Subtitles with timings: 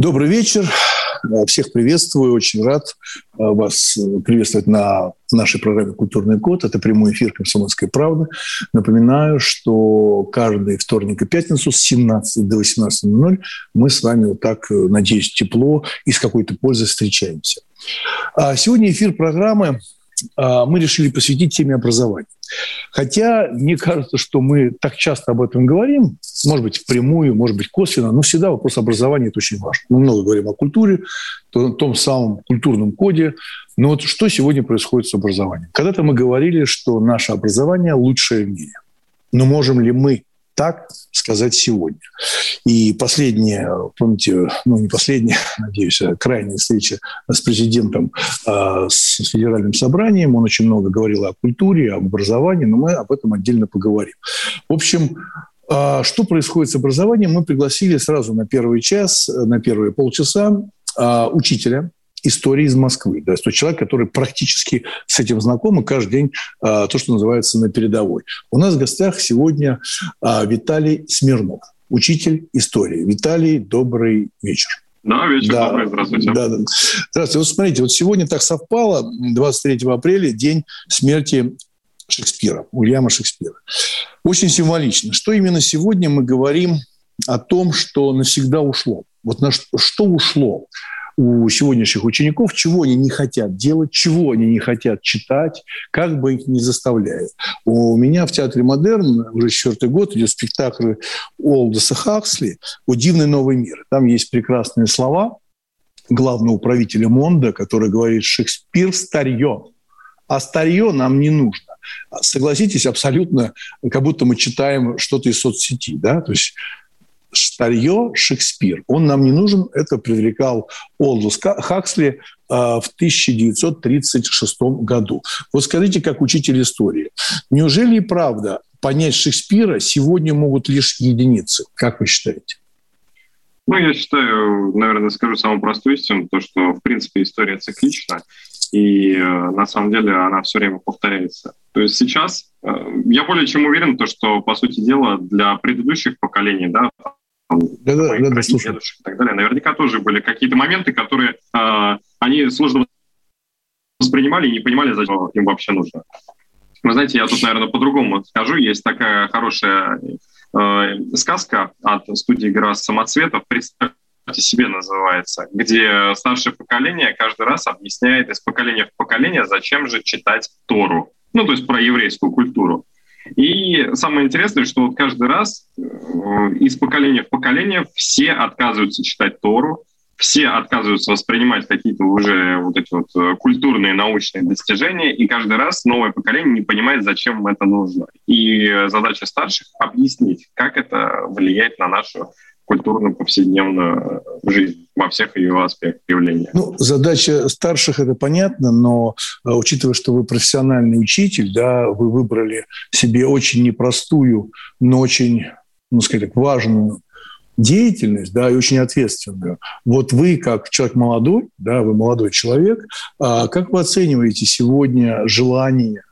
[0.00, 0.66] Добрый вечер.
[1.46, 2.32] Всех приветствую.
[2.32, 2.86] Очень рад э,
[3.36, 6.64] вас приветствовать на нашей программе «Культурный код».
[6.64, 8.24] Это прямой эфир «Комсомольской правды».
[8.72, 13.40] Напоминаю, что каждый вторник и пятницу с 17 до 18.00
[13.74, 17.60] мы с вами вот так, э, надеюсь, тепло и с какой-то пользой встречаемся.
[18.34, 19.80] А сегодня эфир программы
[20.36, 22.26] мы решили посвятить теме образования.
[22.90, 27.68] Хотя мне кажется, что мы так часто об этом говорим, может быть, впрямую, может быть,
[27.68, 29.82] косвенно, но всегда вопрос образования– это очень важно.
[29.88, 31.00] Мы много говорим о культуре,
[31.54, 33.34] о том самом культурном коде.
[33.76, 35.70] Но вот что сегодня происходит с образованием?
[35.72, 38.72] Когда-то мы говорили, что наше образование лучшее в мире.
[39.32, 40.24] Но можем ли мы
[40.60, 42.00] так сказать сегодня.
[42.66, 46.98] И последняя, помните, ну не последняя, надеюсь, а крайняя встреча
[47.30, 48.12] с президентом,
[48.46, 53.10] э, с федеральным собранием, он очень много говорил о культуре, об образовании, но мы об
[53.10, 54.12] этом отдельно поговорим.
[54.68, 55.16] В общем,
[55.70, 60.52] э, что происходит с образованием, мы пригласили сразу на первый час, на первые полчаса
[60.98, 61.90] э, учителя,
[62.22, 63.22] истории из Москвы.
[63.24, 67.12] Да, то есть человек, который практически с этим знаком и каждый день а, то, что
[67.12, 68.22] называется на передовой.
[68.50, 69.80] У нас в гостях сегодня
[70.20, 73.04] а, Виталий Смирнов, учитель истории.
[73.04, 74.70] Виталий, добрый вечер.
[75.02, 76.32] Да, вечер да, добрый, здравствуйте.
[76.32, 76.58] Да, да.
[77.10, 77.38] Здравствуйте.
[77.38, 81.56] Вот смотрите, вот сегодня так совпало, 23 апреля, день смерти
[82.08, 83.54] Шекспира, Ульяма Шекспира.
[84.24, 86.76] Очень символично, что именно сегодня мы говорим
[87.26, 89.04] о том, что навсегда ушло.
[89.22, 90.66] Вот на что, что ушло?
[91.20, 96.34] У сегодняшних учеников, чего они не хотят делать, чего они не хотят читать, как бы
[96.34, 97.32] их не заставляют.
[97.66, 100.94] У меня в Театре Модерн уже четвертый год идет спектакль
[101.38, 102.56] Олдоса Хаксли
[102.86, 103.84] «О дивный новый мир».
[103.90, 105.36] Там есть прекрасные слова
[106.08, 109.64] главного управителя Монда, который говорит «Шекспир старье,
[110.26, 111.74] а старье нам не нужно».
[112.22, 113.52] Согласитесь, абсолютно,
[113.90, 115.96] как будто мы читаем что-то из соцсети.
[115.96, 116.22] Да?
[116.22, 116.54] То есть
[117.32, 118.82] старье Шекспир.
[118.86, 119.68] Он нам не нужен.
[119.72, 120.68] Это предрекал
[120.98, 122.18] Олдус Хаксли э,
[122.48, 125.22] в 1936 году.
[125.52, 127.10] Вот скажите, как учитель истории,
[127.50, 131.64] неужели и правда понять Шекспира сегодня могут лишь единицы?
[131.74, 132.56] Как вы считаете?
[133.66, 138.22] Ну, я считаю, наверное, скажу самую простую истину, то, что, в принципе, история циклична,
[138.72, 141.54] и э, на самом деле она все время повторяется.
[141.72, 142.68] То есть сейчас э,
[143.06, 146.90] я более чем уверен, то, что, по сути дела, для предыдущих поколений, да,
[147.56, 149.34] да, да, да, да, и так далее.
[149.34, 152.86] Наверняка тоже были какие-то моменты, которые э, они сложно
[153.98, 156.02] воспринимали и не понимали, зачем им вообще нужно.
[156.82, 158.56] Вы знаете, я тут, наверное, по-другому скажу.
[158.56, 160.00] Есть такая хорошая
[160.58, 163.42] э, сказка от студии «Игра самоцветов».
[163.48, 163.96] Представьте
[164.32, 170.48] себе называется, где старшее поколение каждый раз объясняет из поколения в поколение, зачем же читать
[170.66, 171.12] Тору.
[171.32, 172.86] Ну, то есть про еврейскую культуру.
[173.36, 175.82] И самое интересное, что вот каждый раз э,
[176.60, 179.84] из поколения в поколение все отказываются читать Тору,
[180.16, 185.84] все отказываются воспринимать какие-то уже вот эти вот э, культурные научные достижения, и каждый раз
[185.84, 188.06] новое поколение не понимает, зачем это нужно.
[188.26, 192.32] И задача старших— объяснить, как это влияет на нашу
[192.70, 196.50] культурную повседневную жизнь во всех ее аспектах явления.
[196.54, 202.66] Ну, задача старших это понятно, но э, учитывая, что вы профессиональный учитель, да, вы выбрали
[202.92, 205.46] себе очень непростую, но очень,
[205.90, 207.00] ну, сказать так, важную
[207.56, 209.58] деятельность, да, и очень ответственную.
[209.84, 212.86] Вот вы, как человек молодой, да, вы молодой человек,
[213.18, 216.02] а как вы оцениваете сегодня желание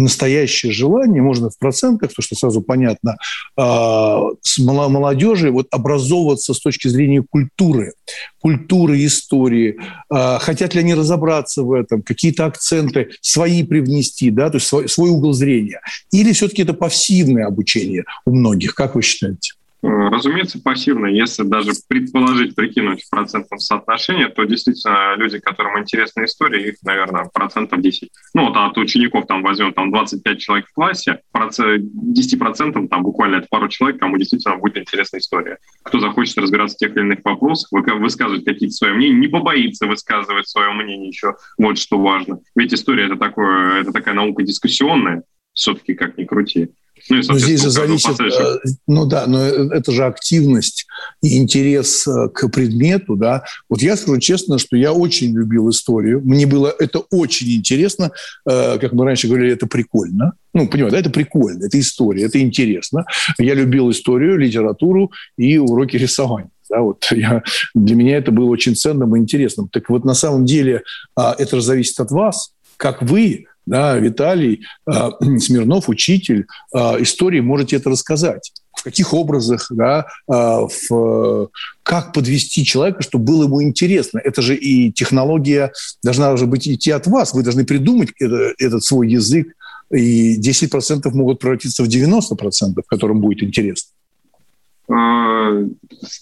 [0.00, 3.16] настоящее желание, можно в процентах, то, что сразу понятно,
[3.56, 7.92] а, с молодежи вот образовываться с точки зрения культуры,
[8.40, 9.78] культуры, истории.
[10.10, 14.88] А, хотят ли они разобраться в этом, какие-то акценты свои привнести, да, то есть свой,
[14.88, 15.80] свой угол зрения.
[16.12, 19.52] Или все-таки это пассивное обучение у многих, как вы считаете?
[19.84, 21.06] Э, разумеется, пассивно.
[21.06, 27.28] Если даже предположить, прикинуть в процентном соотношении, то действительно люди, которым интересна история, их, наверное,
[27.32, 28.08] процентов 10.
[28.32, 33.46] Ну, вот от учеников там возьмем там 25 человек в классе, 10% там буквально это
[33.50, 35.58] пару человек, кому действительно будет интересна история.
[35.82, 40.48] Кто захочет разбираться в тех или иных вопросах, высказывать какие-то свои мнения, не побоится высказывать
[40.48, 41.34] свое мнение еще.
[41.58, 42.40] Вот что важно.
[42.56, 46.70] Ведь история это, такое, это такая наука дискуссионная, все-таки как ни крути.
[47.10, 50.86] Ну, но здесь же зависит, э, ну да, но это же активность
[51.22, 53.44] и интерес э, к предмету, да.
[53.68, 58.12] Вот я скажу честно, что я очень любил историю, мне было это очень интересно,
[58.48, 60.32] э, как мы раньше говорили, это прикольно.
[60.54, 63.04] Ну, понимаете, да, это прикольно, это история, это интересно.
[63.38, 66.50] Я любил историю, литературу и уроки рисования.
[66.70, 67.42] Да, вот я,
[67.74, 69.68] для меня это было очень ценным и интересным.
[69.68, 70.82] Так вот, на самом деле,
[71.16, 74.92] а, это же зависит от вас, как вы да, Виталий э,
[75.38, 78.52] Смирнов, учитель э, истории, можете это рассказать.
[78.76, 81.48] В каких образах, да, э, в,
[81.82, 84.20] как подвести человека, чтобы было ему интересно.
[84.22, 85.72] Это же и технология
[86.02, 87.32] должна уже быть идти от вас.
[87.32, 89.48] Вы должны придумать это, этот свой язык,
[89.90, 93.90] и 10% могут превратиться в 90%, которым будет интересно.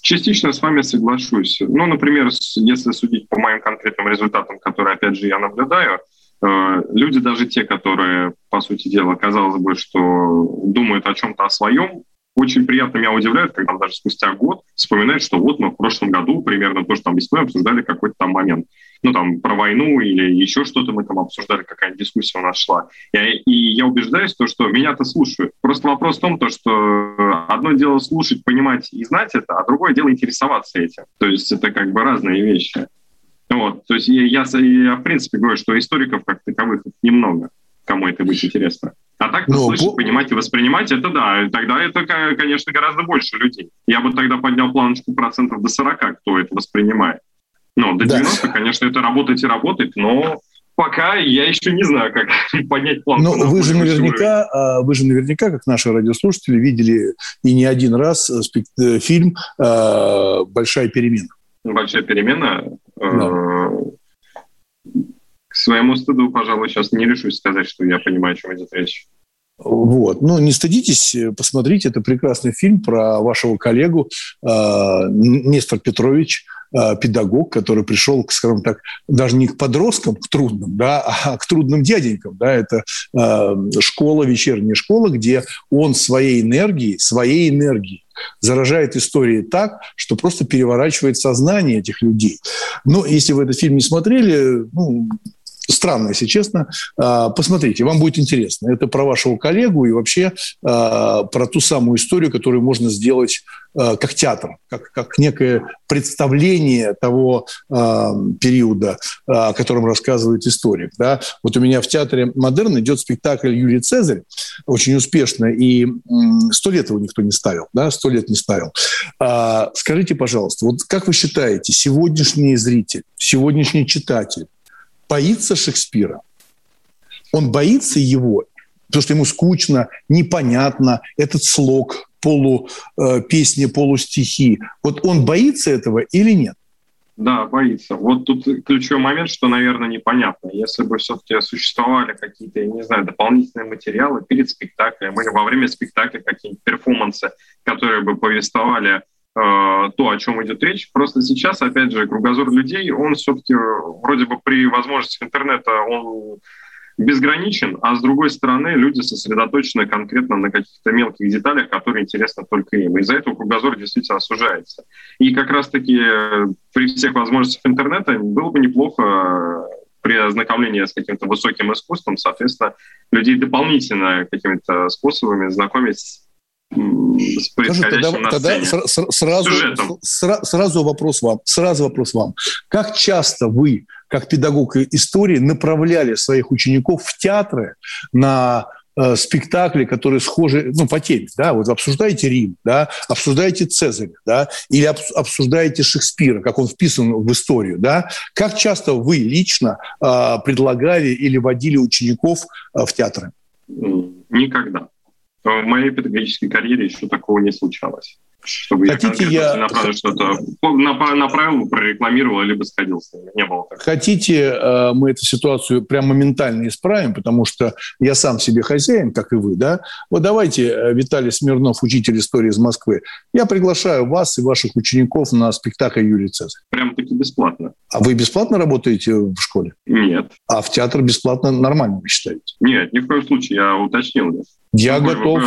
[0.02, 1.60] Частично с вами соглашусь.
[1.60, 5.98] Ну, например, если судить по моим конкретным результатам, которые, опять же, я наблюдаю,
[6.42, 12.02] люди, даже те, которые, по сути дела, казалось бы, что думают о чем-то о своем,
[12.34, 16.42] очень приятно меня удивляют, когда даже спустя год вспоминают, что вот мы в прошлом году
[16.42, 18.66] примерно то, что там весной обсуждали какой-то там момент.
[19.02, 22.88] Ну, там, про войну или еще что-то мы там обсуждали, какая дискуссия у нас шла.
[23.12, 25.52] И, и я убеждаюсь, то, что меня-то слушают.
[25.60, 29.92] Просто вопрос в том, то, что одно дело слушать, понимать и знать это, а другое
[29.92, 31.04] дело интересоваться этим.
[31.18, 32.86] То есть это как бы разные вещи.
[33.52, 37.50] Вот, то есть я, я, я в принципе говорю, что историков как таковых немного,
[37.84, 38.92] кому это будет интересно.
[39.18, 39.92] А так ну, слышать, по...
[39.92, 43.70] понимать и воспринимать, это да, тогда это, конечно, гораздо больше людей.
[43.86, 47.20] Я бы тогда поднял планочку процентов до 40, кто это воспринимает.
[47.76, 48.52] Ну, до 90, да.
[48.52, 50.40] конечно, это работать и работать, но
[50.74, 52.28] пока я еще не знаю, как
[52.68, 53.36] поднять планку.
[53.36, 57.14] Но вы же наверняка, а, вы же наверняка, как наши радиослушатели, видели
[57.44, 58.40] и не один раз э,
[58.80, 61.28] э, фильм а, «Большая перемена»
[61.64, 62.64] большая перемена.
[62.96, 63.70] Да.
[65.48, 69.06] К своему стыду, пожалуй, сейчас не решусь сказать, что я понимаю, о чем идет речь.
[69.58, 70.22] Вот.
[70.22, 74.08] Ну, не стыдитесь, посмотрите, это прекрасный фильм про вашего коллегу
[74.42, 76.61] э, Нестор Петрович, э,
[77.00, 78.78] педагог, который пришел, скажем так,
[79.08, 82.36] даже не к подросткам, к трудным, да, а к трудным дяденькам.
[82.36, 82.84] Да, это
[83.16, 88.04] э, школа, вечерняя школа, где он своей энергией, своей энергией
[88.40, 92.38] заражает истории так, что просто переворачивает сознание этих людей.
[92.84, 95.08] Но если вы этот фильм не смотрели, ну,
[95.70, 96.68] странно, если честно.
[96.96, 98.72] А, посмотрите, вам будет интересно.
[98.72, 100.32] Это про вашего коллегу и вообще
[100.64, 103.42] а, про ту самую историю, которую можно сделать
[103.76, 110.90] а, как театр, как, как некое представление того периода, о котором рассказывает историк.
[110.98, 111.20] Да?
[111.42, 114.22] Вот у меня в театре «Модерн» идет спектакль «Юлий Цезарь»,
[114.64, 115.86] очень успешно, и
[116.50, 118.72] сто лет его никто не ставил, да, сто лет не ставил.
[119.74, 124.46] Скажите, пожалуйста, вот как вы считаете, сегодняшний зритель, сегодняшний читатель,
[125.12, 126.22] боится Шекспира.
[127.32, 128.44] Он боится его,
[128.86, 134.58] потому что ему скучно, непонятно, этот слог, полу э, песни, полустихи.
[134.82, 136.54] Вот он боится этого или нет?
[137.18, 137.94] Да, боится.
[137.94, 140.48] Вот тут ключевой момент, что, наверное, непонятно.
[140.50, 145.68] Если бы все-таки существовали какие-то, я не знаю, дополнительные материалы перед спектаклем или во время
[145.68, 147.32] спектакля какие-нибудь перформансы,
[147.64, 149.02] которые бы повествовали
[149.34, 150.90] то, о чем идет речь.
[150.92, 156.38] Просто сейчас, опять же, кругозор людей, он все-таки вроде бы при возможностях интернета, он
[156.98, 162.76] безграничен, а с другой стороны люди сосредоточены конкретно на каких-то мелких деталях, которые интересны только
[162.76, 162.98] им.
[162.98, 164.84] Из-за этого кругозор действительно сужается.
[165.18, 165.98] И как раз-таки
[166.74, 169.66] при всех возможностях интернета было бы неплохо
[170.02, 172.74] при ознакомлении с каким-то высоким искусством, соответственно,
[173.10, 176.20] людей дополнительно какими-то способами знакомить
[176.72, 179.50] Скажи, тогда, тогда сразу,
[180.02, 181.40] сра, сразу вопрос вам.
[181.44, 182.34] Сразу вопрос вам.
[182.68, 187.74] Как часто вы, как педагог истории, направляли своих учеников в театры
[188.12, 194.12] на э, спектакли, которые схожи, ну, по теме, да, вот обсуждаете Рим, да, обсуждаете Цезаря,
[194.24, 200.36] да, или обсуждаете Шекспира, как он вписан в историю, да, как часто вы лично э,
[200.44, 203.32] предлагали или водили учеников э, в театры?
[203.68, 204.88] Никогда
[205.44, 208.18] в моей педагогической карьере еще такого не случалось.
[208.44, 209.92] Чтобы Хотите, я, я...
[209.92, 213.30] что-то направил, прорекламировал, либо сходил с ними.
[213.34, 213.80] Не было такого.
[213.80, 219.32] Хотите, э, мы эту ситуацию прям моментально исправим, потому что я сам себе хозяин, как
[219.32, 219.80] и вы, да?
[220.10, 225.32] Вот давайте, э, Виталий Смирнов, учитель истории из Москвы, я приглашаю вас и ваших учеников
[225.32, 226.62] на спектакль Юлии Цезарь.
[226.70, 227.74] Прям-таки бесплатно.
[227.92, 229.74] А вы бесплатно работаете в школе?
[229.86, 230.32] Нет.
[230.48, 232.42] А в театр бесплатно нормально, вы считаете?
[232.60, 234.44] Нет, ни в коем случае, я уточнил.
[234.72, 235.42] Я готов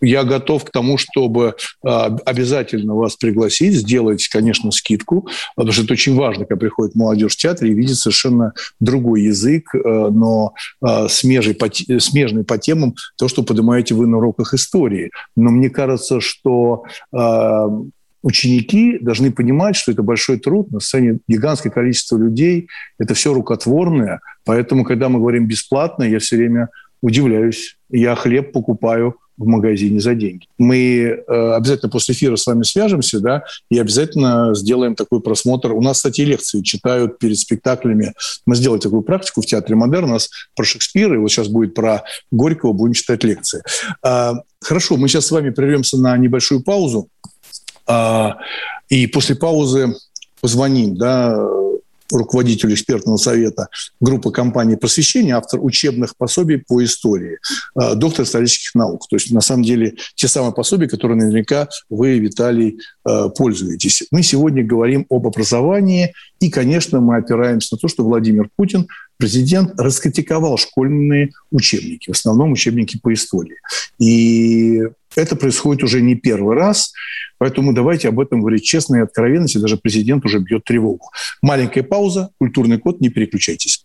[0.00, 6.14] я готов к тому, чтобы обязательно вас пригласить, сделать, конечно, скидку, потому что это очень
[6.14, 10.54] важно, когда приходит молодежь в театр и видит совершенно другой язык, но
[11.08, 15.10] смежный по, смежный по темам то, что поднимаете вы на уроках истории.
[15.36, 16.84] Но мне кажется, что
[18.22, 24.20] ученики должны понимать, что это большой труд, на сцене гигантское количество людей, это все рукотворное.
[24.44, 26.68] Поэтому, когда мы говорим бесплатно, я все время
[27.00, 27.78] удивляюсь.
[27.90, 30.46] Я хлеб покупаю в магазине за деньги.
[30.58, 35.72] Мы э, обязательно после эфира с вами свяжемся, да, и обязательно сделаем такой просмотр.
[35.72, 38.12] У нас, кстати, лекции читают перед спектаклями.
[38.46, 40.10] Мы сделали такую практику в Театре Модерн.
[40.10, 43.62] У нас про Шекспира, и вот сейчас будет про Горького, будем читать лекции.
[44.04, 47.08] Э, хорошо, мы сейчас с вами прервемся на небольшую паузу.
[47.86, 48.36] А,
[48.88, 49.94] и после паузы
[50.40, 51.36] позвоним, да,
[52.12, 53.68] руководителю экспертного совета
[54.00, 57.38] группы компании просвещения, автор учебных пособий по истории,
[57.74, 59.06] а, доктор исторических наук.
[59.08, 64.04] То есть, на самом деле, те самые пособия, которые наверняка вы, Виталий, а, пользуетесь.
[64.10, 68.86] Мы сегодня говорим об образовании, и, конечно, мы опираемся на то, что Владимир Путин,
[69.18, 73.56] президент, раскритиковал школьные учебники, в основном учебники по истории.
[73.98, 74.80] И
[75.16, 76.92] это происходит уже не первый раз,
[77.36, 81.10] поэтому давайте об этом говорить честно и откровенно, если даже президент уже бьет тревогу.
[81.42, 83.84] Маленькая пауза, культурный код, не переключайтесь.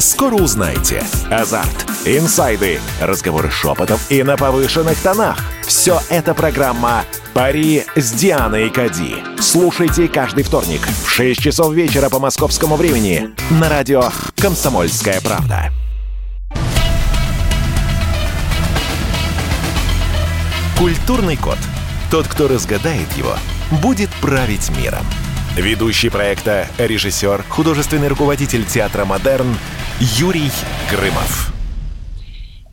[0.00, 1.04] Скоро узнаете.
[1.30, 5.38] Азарт, инсайды, разговоры шепотов и на повышенных тонах.
[5.66, 7.04] Все это программа
[7.34, 9.16] «Пари с Дианой Кади».
[9.38, 14.04] Слушайте каждый вторник в 6 часов вечера по московскому времени на радио
[14.38, 15.70] «Комсомольская правда».
[20.78, 21.58] Культурный код.
[22.10, 23.34] Тот, кто разгадает его,
[23.82, 25.04] будет править миром.
[25.56, 29.54] Ведущий проекта, режиссер, художественный руководитель театра «Модерн»
[30.00, 30.50] Юрий
[30.90, 31.52] Грымов.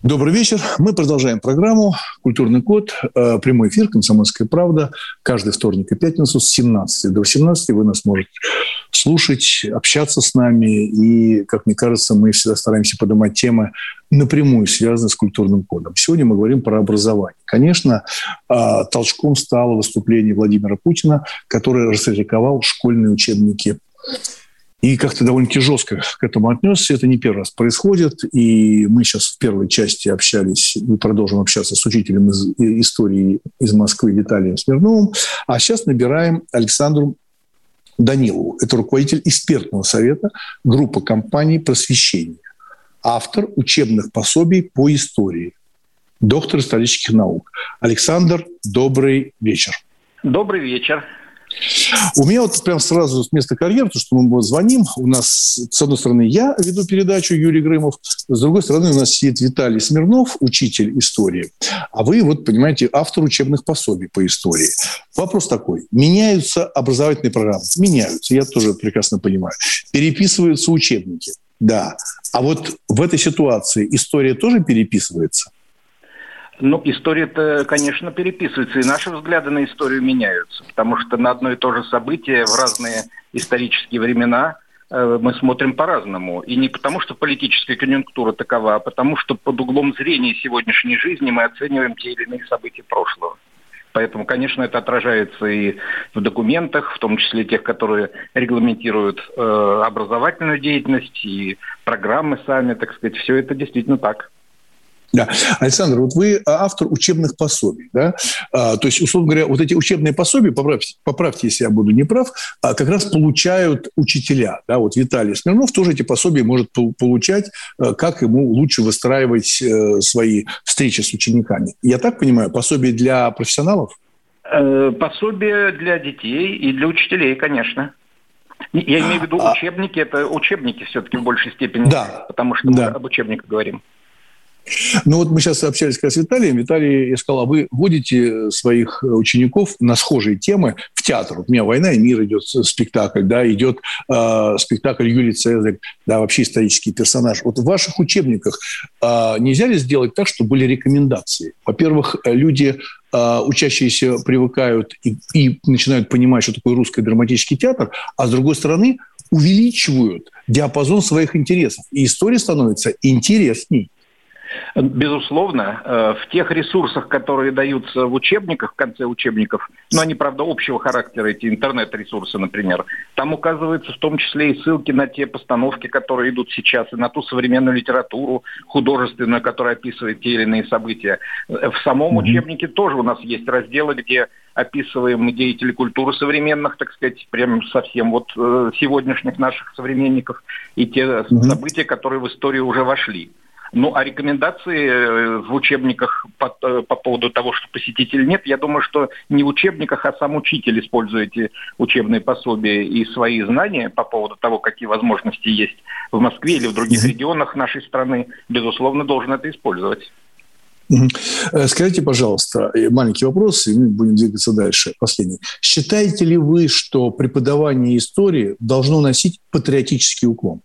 [0.02, 0.62] Добрый вечер.
[0.80, 2.94] Мы продолжаем программу «Культурный код».
[3.16, 4.92] Э, прямой эфир «Комсомольская правда».
[5.24, 8.30] Каждый вторник и пятницу с 17 до 18 вы нас можете
[8.92, 10.88] слушать, общаться с нами.
[10.88, 13.74] И, как мне кажется, мы всегда стараемся поднимать темы
[14.10, 15.98] напрямую связанные с культурным кодом.
[15.98, 17.36] Сегодня мы говорим про образование.
[17.44, 18.06] Конечно,
[18.50, 18.56] э,
[18.90, 23.80] толчком стало выступление Владимира Путина, который раскритиковал школьные учебники
[24.82, 26.94] и как-то довольно-таки жестко к этому отнесся.
[26.94, 28.24] Это не первый раз происходит.
[28.32, 33.74] И мы сейчас в первой части общались и продолжим общаться с учителем из истории из
[33.74, 35.14] Москвы Виталием Смирновым.
[35.48, 37.16] А сейчас набираем Александру
[37.98, 38.58] Данилову.
[38.62, 40.30] Это руководитель экспертного совета
[40.64, 42.38] группы компаний «Просвещение».
[43.04, 45.54] Автор учебных пособий по истории.
[46.20, 47.52] Доктор исторических наук.
[47.80, 49.74] Александр, добрый вечер.
[50.24, 51.04] Добрый вечер.
[52.16, 55.60] У меня вот прям сразу с места карьеры, потому что мы вот звоним, у нас,
[55.70, 59.80] с одной стороны, я веду передачу Юрий Грымов, с другой стороны, у нас сидит Виталий
[59.80, 61.52] Смирнов, учитель истории,
[61.92, 64.70] а вы, вот, понимаете, автор учебных пособий по истории.
[65.16, 65.88] Вопрос такой.
[65.92, 67.64] Меняются образовательные программы?
[67.78, 69.54] Меняются, я тоже прекрасно понимаю.
[69.92, 71.32] Переписываются учебники?
[71.60, 71.98] Да.
[72.34, 75.50] А вот в этой ситуации история тоже переписывается?
[76.60, 81.56] Ну, история-то, конечно, переписывается, и наши взгляды на историю меняются, потому что на одно и
[81.56, 84.58] то же событие в разные исторические времена
[84.90, 86.42] э, мы смотрим по-разному.
[86.42, 91.30] И не потому, что политическая конъюнктура такова, а потому, что под углом зрения сегодняшней жизни
[91.30, 93.38] мы оцениваем те или иные события прошлого.
[93.92, 95.78] Поэтому, конечно, это отражается и
[96.16, 102.94] в документах, в том числе тех, которые регламентируют э, образовательную деятельность и программы сами, так
[102.94, 103.16] сказать.
[103.18, 104.32] Все это действительно так.
[105.14, 105.30] Да.
[105.60, 108.14] Александр, вот вы автор учебных пособий, да?
[108.52, 112.30] А, то есть, условно говоря, вот эти учебные пособия, поправьте, поправьте, если я буду неправ,
[112.62, 114.80] а, как раз получают учителя, да?
[114.80, 120.46] Вот Виталий Смирнов тоже эти пособия может получать, а, как ему лучше выстраивать э, свои
[120.64, 121.76] встречи с учениками.
[121.82, 123.94] Я так понимаю, пособие для профессионалов?
[124.44, 127.94] Э, пособие для детей и для учителей, конечно.
[128.74, 132.26] Я имею в виду а учебники, это учебники все-таки в большей степени, да.
[132.28, 132.90] потому что да.
[132.90, 133.82] мы об учебниках говорим.
[135.06, 136.58] Ну вот мы сейчас общались как раз с Виталием.
[136.58, 141.38] Виталий, я сказал, а вы водите своих учеников на схожие темы в театр?
[141.38, 143.80] Вот у меня «Война и мир» идет спектакль, да, идет
[144.12, 147.42] э, спектакль Юлий Цезарь, да, вообще исторический персонаж.
[147.44, 148.60] Вот в ваших учебниках
[149.02, 151.54] э, нельзя ли сделать так, чтобы были рекомендации?
[151.66, 152.78] Во-первых, люди
[153.14, 158.56] э, учащиеся привыкают и, и начинают понимать, что такое русский драматический театр, а с другой
[158.56, 158.98] стороны
[159.30, 161.86] увеличивают диапазон своих интересов.
[161.92, 163.90] И история становится интересней.
[164.76, 170.44] Безусловно, э, в тех ресурсах, которые даются в учебниках, в конце учебников, но они, правда,
[170.46, 172.86] общего характера, эти интернет-ресурсы, например,
[173.16, 177.10] там указываются в том числе и ссылки на те постановки, которые идут сейчас, и на
[177.10, 181.20] ту современную литературу художественную, которая описывает те или иные события.
[181.48, 184.28] В самом учебнике тоже у нас есть разделы, где
[184.58, 190.44] описываем деятелей культуры современных, так сказать, прям совсем вот э, сегодняшних наших современников,
[190.76, 193.32] и те события, которые в историю уже вошли.
[193.74, 198.58] Ну, а рекомендации э, в учебниках по, э, по поводу того, что посетитель нет, я
[198.58, 203.90] думаю, что не в учебниках, а сам учитель, используя эти учебные пособия и свои знания
[203.90, 205.78] по поводу того, какие возможности есть
[206.12, 210.12] в Москве или в других регионах нашей страны, безусловно, должен это использовать.
[211.52, 214.94] Э, скажите, пожалуйста, маленький вопрос, и мы будем двигаться дальше.
[215.00, 215.40] Последний.
[215.62, 220.62] Считаете ли вы, что преподавание истории должно носить патриотический уклон?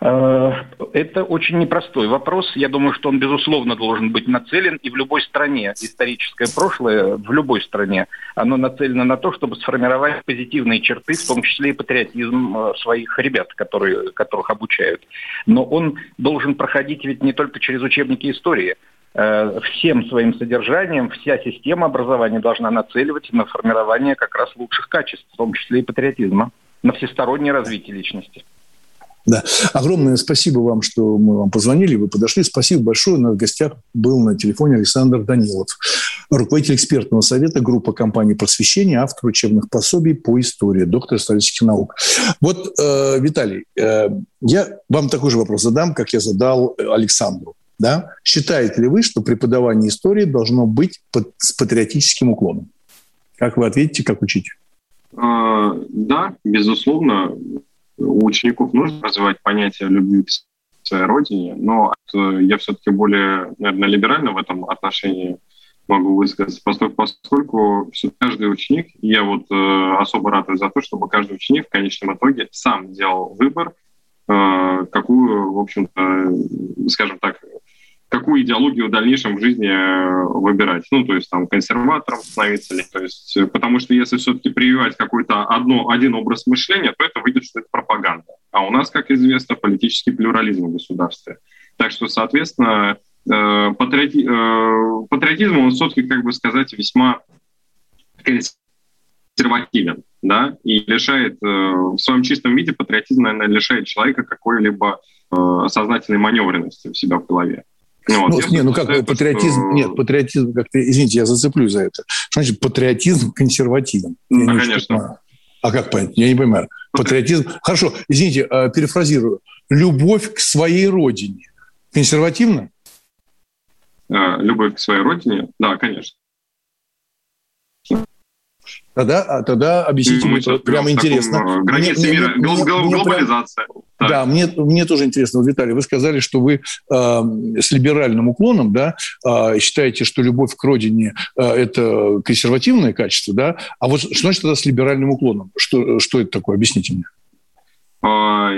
[0.00, 0.52] Э,
[0.92, 2.54] это очень непростой вопрос.
[2.54, 4.76] Я думаю, что он, безусловно, должен быть нацелен.
[4.82, 10.24] И в любой стране, историческое прошлое, в любой стране, оно нацелено на то, чтобы сформировать
[10.24, 15.02] позитивные черты, в том числе и патриотизм э, своих ребят, которые, которых обучают.
[15.46, 18.76] Но он должен проходить ведь не только через учебники истории.
[19.14, 25.26] Э, всем своим содержанием вся система образования должна нацеливать на формирование как раз лучших качеств,
[25.32, 26.50] в том числе и патриотизма,
[26.82, 28.44] на всестороннее развитие личности.
[29.26, 29.42] Да.
[29.72, 32.44] Огромное спасибо вам, что мы вам позвонили, вы подошли.
[32.44, 33.16] Спасибо большое.
[33.16, 35.66] У нас в гостях был на телефоне Александр Данилов,
[36.30, 41.94] руководитель экспертного совета группы компании «Просвещение», автор учебных пособий по истории, доктор исторических наук.
[42.40, 44.08] Вот, э, Виталий, э,
[44.40, 47.54] я вам такой же вопрос задам, как я задал Александру.
[47.78, 48.12] Да?
[48.24, 52.68] Считаете ли вы, что преподавание истории должно быть под, с патриотическим уклоном?
[53.36, 54.54] Как вы ответите, как учитель?
[55.16, 57.32] А, да, безусловно
[57.98, 64.32] у учеников нужно развивать понятие любви к своей родине, но я все-таки более, наверное, либерально
[64.32, 65.38] в этом отношении
[65.88, 71.34] могу высказаться, поскольку, поскольку каждый ученик, я вот э, особо ратую за то, чтобы каждый
[71.34, 73.74] ученик в конечном итоге сам делал выбор,
[74.28, 77.40] э, какую, в общем-то, скажем так,
[78.08, 80.84] какую идеологию в дальнейшем в жизни э, выбирать.
[80.90, 82.82] Ну, то есть там консерватором становиться ли.
[82.90, 87.20] То есть, э, потому что если все-таки прививать какой-то одно, один образ мышления, то это
[87.20, 88.32] выйдет, что это пропаганда.
[88.52, 91.38] А у нас, как известно, политический плюрализм в государстве.
[91.76, 94.24] Так что, соответственно, э, патриоти,
[95.08, 97.22] патриотизм, он все-таки, как бы сказать, весьма
[98.22, 105.00] консервативен, да, и лишает, в своем чистом виде патриотизм, наверное, лишает человека какой-либо
[105.68, 107.64] сознательной маневренности у себя в голове.
[108.08, 109.72] Ну, ну, не, ну как патриотизм, что...
[109.72, 112.04] нет, патриотизм, как-то, извините, я зацеплю за это.
[112.06, 114.16] Что значит патриотизм консервативен?
[114.30, 115.18] Ну, я конечно.
[115.62, 116.12] А как понять?
[116.14, 116.68] Я не понимаю.
[116.92, 117.50] Патриотизм...
[117.62, 119.40] Хорошо, извините, а, перефразирую.
[119.68, 121.50] Любовь к своей родине
[121.92, 122.70] консервативна?
[124.08, 125.48] А, любовь к своей родине?
[125.58, 126.16] Да, конечно.
[128.96, 131.60] Тогда, а, тогда объясните мне, прямо интересно.
[131.64, 133.66] Границе мне, мира, мне, глобализация.
[133.68, 135.40] Мне, да, мне, мне тоже интересно.
[135.40, 136.60] Вот, Виталий, вы сказали, что вы э,
[137.60, 143.56] с либеральным уклоном да, э, считаете, что любовь к родине э,– это консервативное качество, да?
[143.78, 145.52] А вот что значит тогда с либеральным уклоном?
[145.58, 146.56] Что, что это такое?
[146.56, 147.04] Объясните мне.
[148.00, 148.52] А,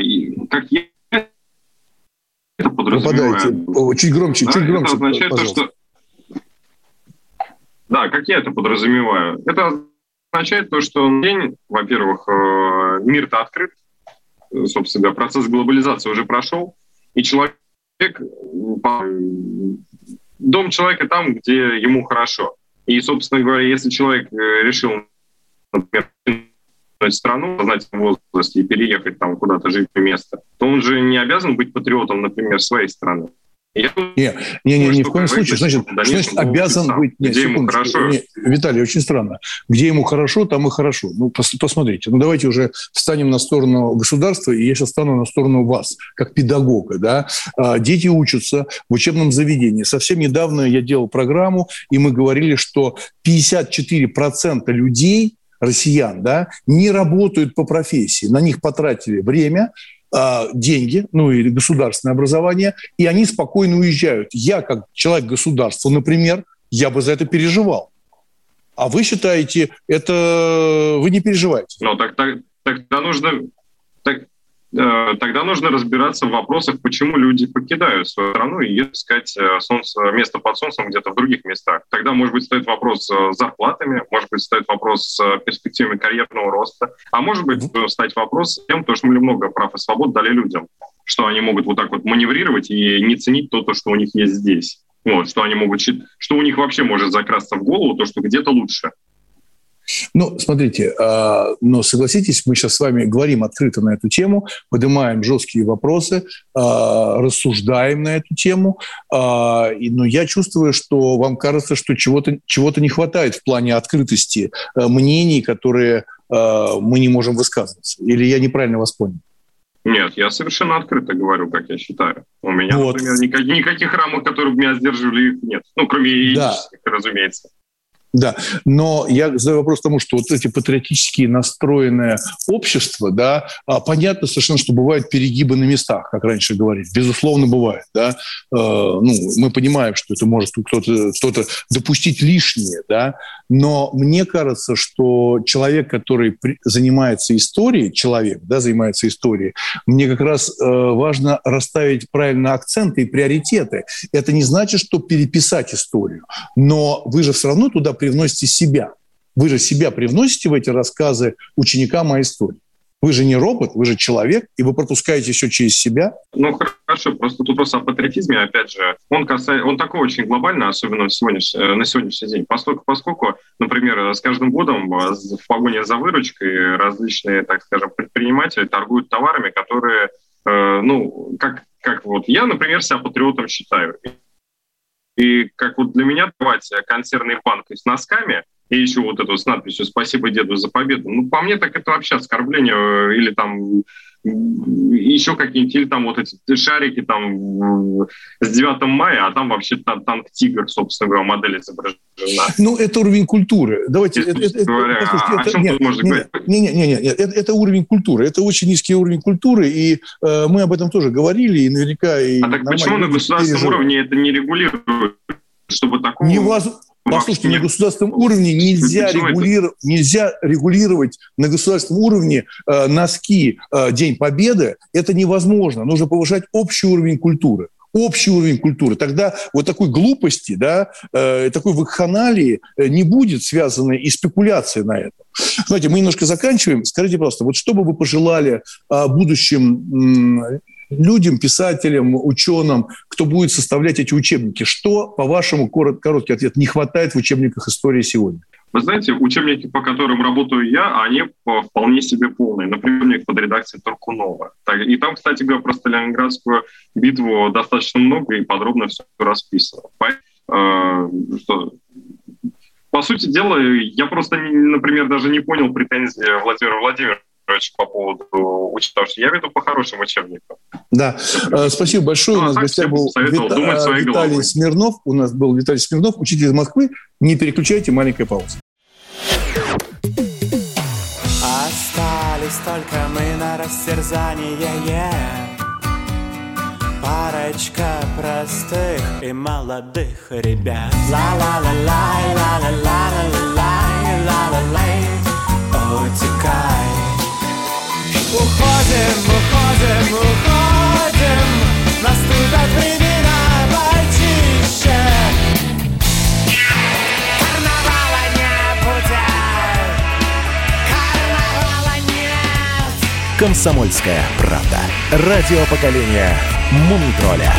[0.51, 3.96] как я это подразумеваю.
[3.96, 5.61] Чуть громче, да, чуть громче, Это означает пожалуйста.
[5.62, 5.72] то,
[6.29, 6.38] что...
[7.88, 9.42] Да, как я это подразумеваю?
[9.44, 9.81] Это
[10.30, 13.70] означает то, что день, во-первых, э, мир-то открыт,
[14.66, 16.76] собственно, процесс глобализации уже прошел,
[17.14, 17.56] и человек,
[20.38, 22.56] дом человека там, где ему хорошо.
[22.86, 25.02] И, собственно говоря, если человек э, решил,
[25.72, 26.10] например,
[27.10, 31.56] страну в возрасте и переехать там куда-то жить в место, то он же не обязан
[31.56, 33.28] быть патриотом, например, своей страны.
[33.78, 35.56] Я не, не, не, ни в коем случае.
[35.56, 37.14] Значит, значит обязан быть...
[37.18, 38.08] Нет, где ему хорошо?
[38.08, 39.38] Не, Виталий, очень странно.
[39.68, 41.10] Где ему хорошо, там и хорошо.
[41.14, 42.10] Ну, посмотрите.
[42.10, 46.34] Ну, давайте уже встанем на сторону государства, и я сейчас стану на сторону вас, как
[46.34, 46.98] педагога.
[46.98, 47.28] Да?
[47.56, 49.84] А, дети учатся в учебном заведении.
[49.84, 57.54] Совсем недавно я делал программу, и мы говорили, что 54% людей россиян, да, не работают
[57.54, 58.26] по профессии.
[58.26, 59.72] На них потратили время,
[60.54, 64.28] деньги, ну или государственное образование, и они спокойно уезжают.
[64.32, 67.90] Я, как человек государства, например, я бы за это переживал.
[68.76, 71.78] А вы считаете, это вы не переживаете?
[71.80, 73.30] Ну, так, так, тогда нужно,
[74.02, 74.26] так,
[75.18, 80.38] тогда нужно разбираться в вопросах, почему люди покидают свою страну и искать э, солнце, место
[80.38, 81.82] под солнцем где-то в других местах.
[81.90, 86.92] Тогда, может быть, стоит вопрос с зарплатами, может быть, стоит вопрос с перспективами карьерного роста,
[87.10, 90.30] а может быть, стать вопрос с тем, то, что мы много прав и свобод дали
[90.30, 90.68] людям
[91.08, 94.10] что они могут вот так вот маневрировать и не ценить то, то что у них
[94.14, 94.82] есть здесь.
[95.04, 98.50] Вот, что они могут, что у них вообще может закрасться в голову, то, что где-то
[98.50, 98.90] лучше.
[100.14, 105.22] Ну, смотрите, а, но согласитесь, мы сейчас с вами говорим открыто на эту тему, поднимаем
[105.22, 106.24] жесткие вопросы,
[106.55, 108.79] а, рассуждаем на эту тему,
[109.12, 114.53] а, но я чувствую, что вам кажется, что чего-то чего не хватает в плане открытости
[114.77, 118.05] мнений, которые мы не можем высказываться.
[118.05, 119.16] Или я неправильно вас понял?
[119.85, 122.24] Нет, я совершенно открыто говорю, как я считаю.
[122.42, 122.92] У меня, вот.
[122.92, 125.62] например, никаких, никаких рамок, которые бы меня сдерживали, их нет.
[125.77, 126.55] Ну, кроме да.
[126.85, 127.48] разумеется.
[128.12, 132.16] Да, но я задаю вопрос тому, что вот эти патриотически настроенное
[132.48, 136.86] общество, да, а, понятно совершенно, что бывают перегибы на местах, как раньше говорили.
[136.94, 138.10] Безусловно, бывает, да.
[138.10, 138.14] Э,
[138.50, 141.32] ну, мы понимаем, что это может кто-то кто
[141.70, 143.16] допустить лишнее, да,
[143.48, 149.54] но мне кажется, что человек, который занимается историей, человек, да, занимается историей,
[149.86, 153.84] мне как раз э, важно расставить правильно акценты и приоритеты.
[154.12, 156.24] Это не значит, что переписать историю,
[156.56, 158.92] но вы же все равно туда привносите себя.
[159.37, 162.61] Вы же себя привносите в эти рассказы ученикам о истории.
[163.00, 166.14] Вы же не робот, вы же человек, и вы пропускаете все через себя.
[166.34, 170.66] Ну, хорошо, просто тут вопрос о патриотизме, опять же, он, касается, он такой очень глобальный,
[170.66, 171.38] особенно сегодня,
[171.76, 177.62] на сегодняшний день, поскольку, поскольку, например, с каждым годом в погоне за выручкой различные, так
[177.62, 180.08] скажем, предприниматели торгуют товарами, которые,
[180.46, 183.96] э, ну, как, как вот я, например, себя патриотом считаю.
[185.18, 189.46] И как вот для меня давать консервные банки с носками и еще вот эту с
[189.46, 193.85] надписью «Спасибо деду за победу», ну, по мне так это вообще оскорбление э, или там
[194.24, 198.07] еще какие-нибудь, или там вот эти шарики там
[198.40, 201.98] с 9 мая, а там вообще там, танк «Тигр», собственно говоря, модель изображена.
[202.59, 203.85] Ну, это уровень культуры.
[203.88, 204.22] Давайте...
[204.22, 206.48] Это, это, говоря, это, это, о чем нет, тут можно нет, говорить?
[206.48, 208.26] Нет, нет, нет, нет это, это уровень культуры.
[208.26, 212.20] Это очень низкий уровень культуры, и э, мы об этом тоже говорили, и наверняка...
[212.20, 214.83] И а так почему на государственном уровне это не регулирует?
[215.68, 216.26] Чтобы такого...
[216.26, 223.92] Невозможно Послушайте, на государственном уровне нельзя, регулировать, нельзя регулировать на государственном уровне э, носки э,
[223.92, 224.76] День Победы.
[224.92, 225.84] Это невозможно.
[225.84, 228.96] Нужно повышать общий уровень культуры общий уровень культуры.
[228.96, 234.98] Тогда вот такой глупости, да, э, такой вакханалии э, не будет связанной и спекуляции на
[234.98, 235.24] этом.
[235.66, 236.84] Знаете, мы немножко заканчиваем.
[236.84, 240.60] Скажите, просто, вот что бы вы пожелали э, будущим
[240.90, 244.64] людям, писателям, ученым, кто будет составлять эти учебники.
[244.64, 248.40] Что, по-вашему, корот, короткий ответ, не хватает в учебниках истории сегодня?
[248.72, 251.22] Вы знаете, учебники, по которым работаю я, они
[251.68, 252.68] вполне себе полные.
[252.68, 254.53] Например, под редакцией Туркунова.
[254.87, 259.85] И там, кстати говоря, про Сталинградскую битву достаточно много и подробно все расписано.
[260.51, 261.09] Э,
[262.90, 268.26] по сути дела, я просто, например, даже не понял претензии Владимира Владимировича короче, по поводу
[268.74, 269.16] учебников.
[269.16, 270.58] Я веду по хорошим учебникам.
[270.90, 271.16] Да,
[271.50, 272.37] э, спасибо большое.
[272.37, 274.96] Ну, у нас в гостях был Вита- Виталий Смирнов.
[275.06, 276.90] У нас был Виталий Смирнов, учитель из Москвы.
[277.20, 278.58] Не переключайте, маленькая пауза.
[281.42, 284.56] Остались только мы на растерзание,
[284.87, 285.58] yeah.
[287.02, 290.94] Парочка простых и молодых ребят.
[291.11, 295.00] Ла-ла-ла-лай, ла-ла-ла-ла-лай, ла-ла-лай,
[295.94, 296.77] утекай.
[298.30, 301.48] Уходим, уходим, уходим.
[302.02, 303.38] Наступят времена
[303.72, 304.98] почище
[307.40, 308.52] Карнавала не
[310.90, 313.38] Карнавала нет.
[313.38, 314.80] Комсомольская правда.
[315.10, 316.36] Радио поколения
[316.70, 317.50] Мумитроля.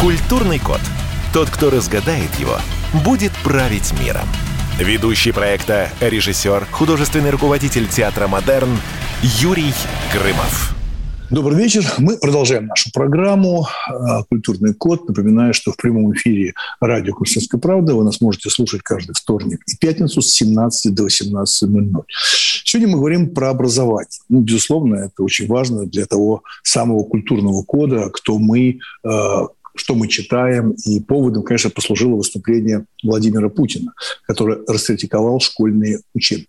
[0.00, 0.80] Культурный код–
[1.32, 2.56] тот, кто разгадает его,
[3.04, 4.26] будет править миром.
[4.78, 8.70] Ведущий проекта, режиссер, художественный руководитель театра «Модерн»
[9.22, 9.72] Юрий
[10.12, 10.74] Грымов.
[11.30, 11.84] Добрый вечер.
[11.98, 15.08] Мы продолжаем нашу программу а, «Культурный код».
[15.08, 19.76] Напоминаю, что в прямом эфире радио «Комсомольская правда» вы нас можете слушать каждый вторник и
[19.76, 22.04] пятницу с 17 до 18.00.
[22.64, 24.08] Сегодня мы говорим про образование.
[24.28, 29.46] Ну, безусловно, это очень важно для того самого культурного кода, кто мы, а,
[29.80, 30.72] что мы читаем.
[30.84, 33.94] И поводом, конечно, послужило выступление Владимира Путина,
[34.26, 36.48] который раскритиковал школьные учебники.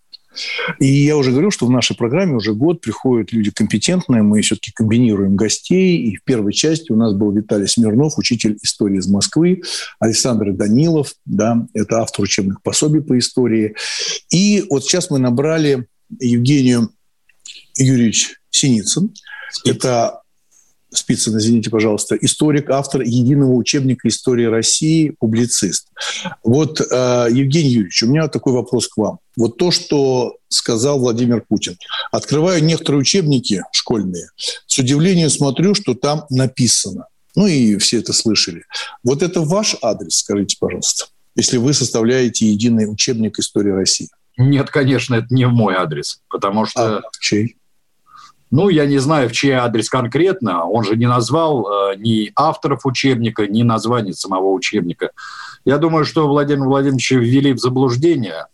[0.80, 4.72] И я уже говорил, что в нашей программе уже год приходят люди компетентные, мы все-таки
[4.74, 6.10] комбинируем гостей.
[6.10, 9.62] И в первой части у нас был Виталий Смирнов, учитель истории из Москвы,
[10.00, 13.76] Александр Данилов, да, это автор учебных пособий по истории.
[14.30, 15.88] И вот сейчас мы набрали
[16.20, 16.90] Евгению
[17.78, 19.14] Юрьевич Синицын.
[19.66, 20.21] Это
[20.94, 25.88] Спицын, извините, пожалуйста, историк, автор единого учебника истории России, публицист.
[26.44, 29.20] Вот, э, Евгений Юрьевич, у меня такой вопрос к вам.
[29.38, 31.78] Вот то, что сказал Владимир Путин.
[32.12, 34.28] Открываю некоторые учебники школьные,
[34.68, 37.08] с удивлением смотрю, что там написано.
[37.36, 38.66] Ну и все это слышали.
[39.04, 44.10] Вот это ваш адрес, скажите, пожалуйста, если вы составляете единый учебник истории России.
[44.38, 46.98] Нет, конечно, это не мой адрес, потому что...
[46.98, 47.58] А чей?
[48.52, 50.66] Ну, я не знаю, в чей адрес конкретно.
[50.66, 55.12] Он же не назвал э, ни авторов учебника, ни название самого учебника.
[55.64, 58.48] Я думаю, что Владимир Владимирович ввели в заблуждение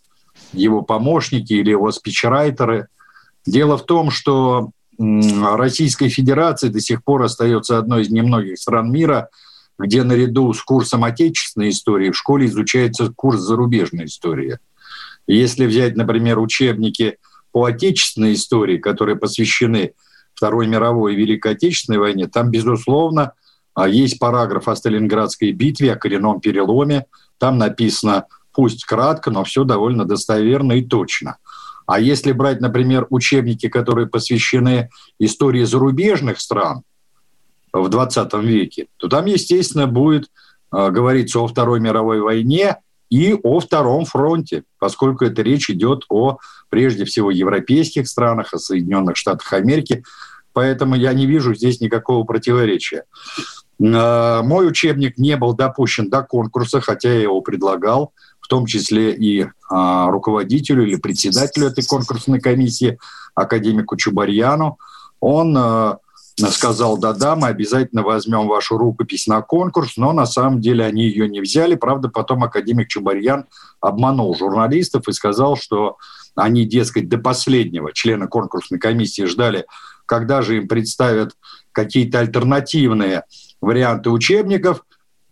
[0.54, 2.88] его помощники или его спичрайтеры.
[3.46, 9.30] Дело в том, что Российская Федерация до сих пор остается одной из немногих стран мира,
[9.80, 14.60] где наряду с курсом отечественной истории в школе изучается курс зарубежной истории.
[15.28, 17.18] Если взять, например, учебники
[17.58, 19.94] по отечественной истории, которые посвящены
[20.36, 23.32] Второй мировой и Великой Отечественной войне, там, безусловно,
[23.74, 27.08] а, есть параграф о Сталинградской битве, о коренном переломе.
[27.40, 31.38] Там написано, пусть кратко, но все довольно достоверно и точно.
[31.88, 36.84] А если брать, например, учебники, которые посвящены истории зарубежных стран
[37.74, 40.30] в 20 веке, то там, естественно, будет
[40.72, 42.78] э, говориться о Второй мировой войне,
[43.10, 46.38] и о Втором фронте, поскольку это речь идет о,
[46.70, 50.04] прежде всего, европейских странах, о Соединенных Штатах Америки.
[50.54, 53.04] Поэтому я не вижу здесь никакого противоречия.
[53.82, 59.14] А, мой учебник не был допущен до конкурса, хотя я его предлагал, в том числе
[59.14, 62.98] и а, руководителю или председателю этой конкурсной комиссии,
[63.36, 64.78] академику Чубарьяну.
[65.20, 66.00] Он а,
[66.38, 71.28] сказал, да-да, мы обязательно возьмем вашу рукопись на конкурс, но на самом деле они ее
[71.28, 71.76] не взяли.
[71.76, 73.46] Правда, потом академик Чубарьян
[73.82, 75.98] обманул журналистов и сказал, что
[76.36, 79.66] они, дескать, до последнего члена конкурсной комиссии ждали,
[80.06, 81.36] когда же им представят
[81.72, 83.24] какие-то альтернативные
[83.60, 84.84] варианты учебников.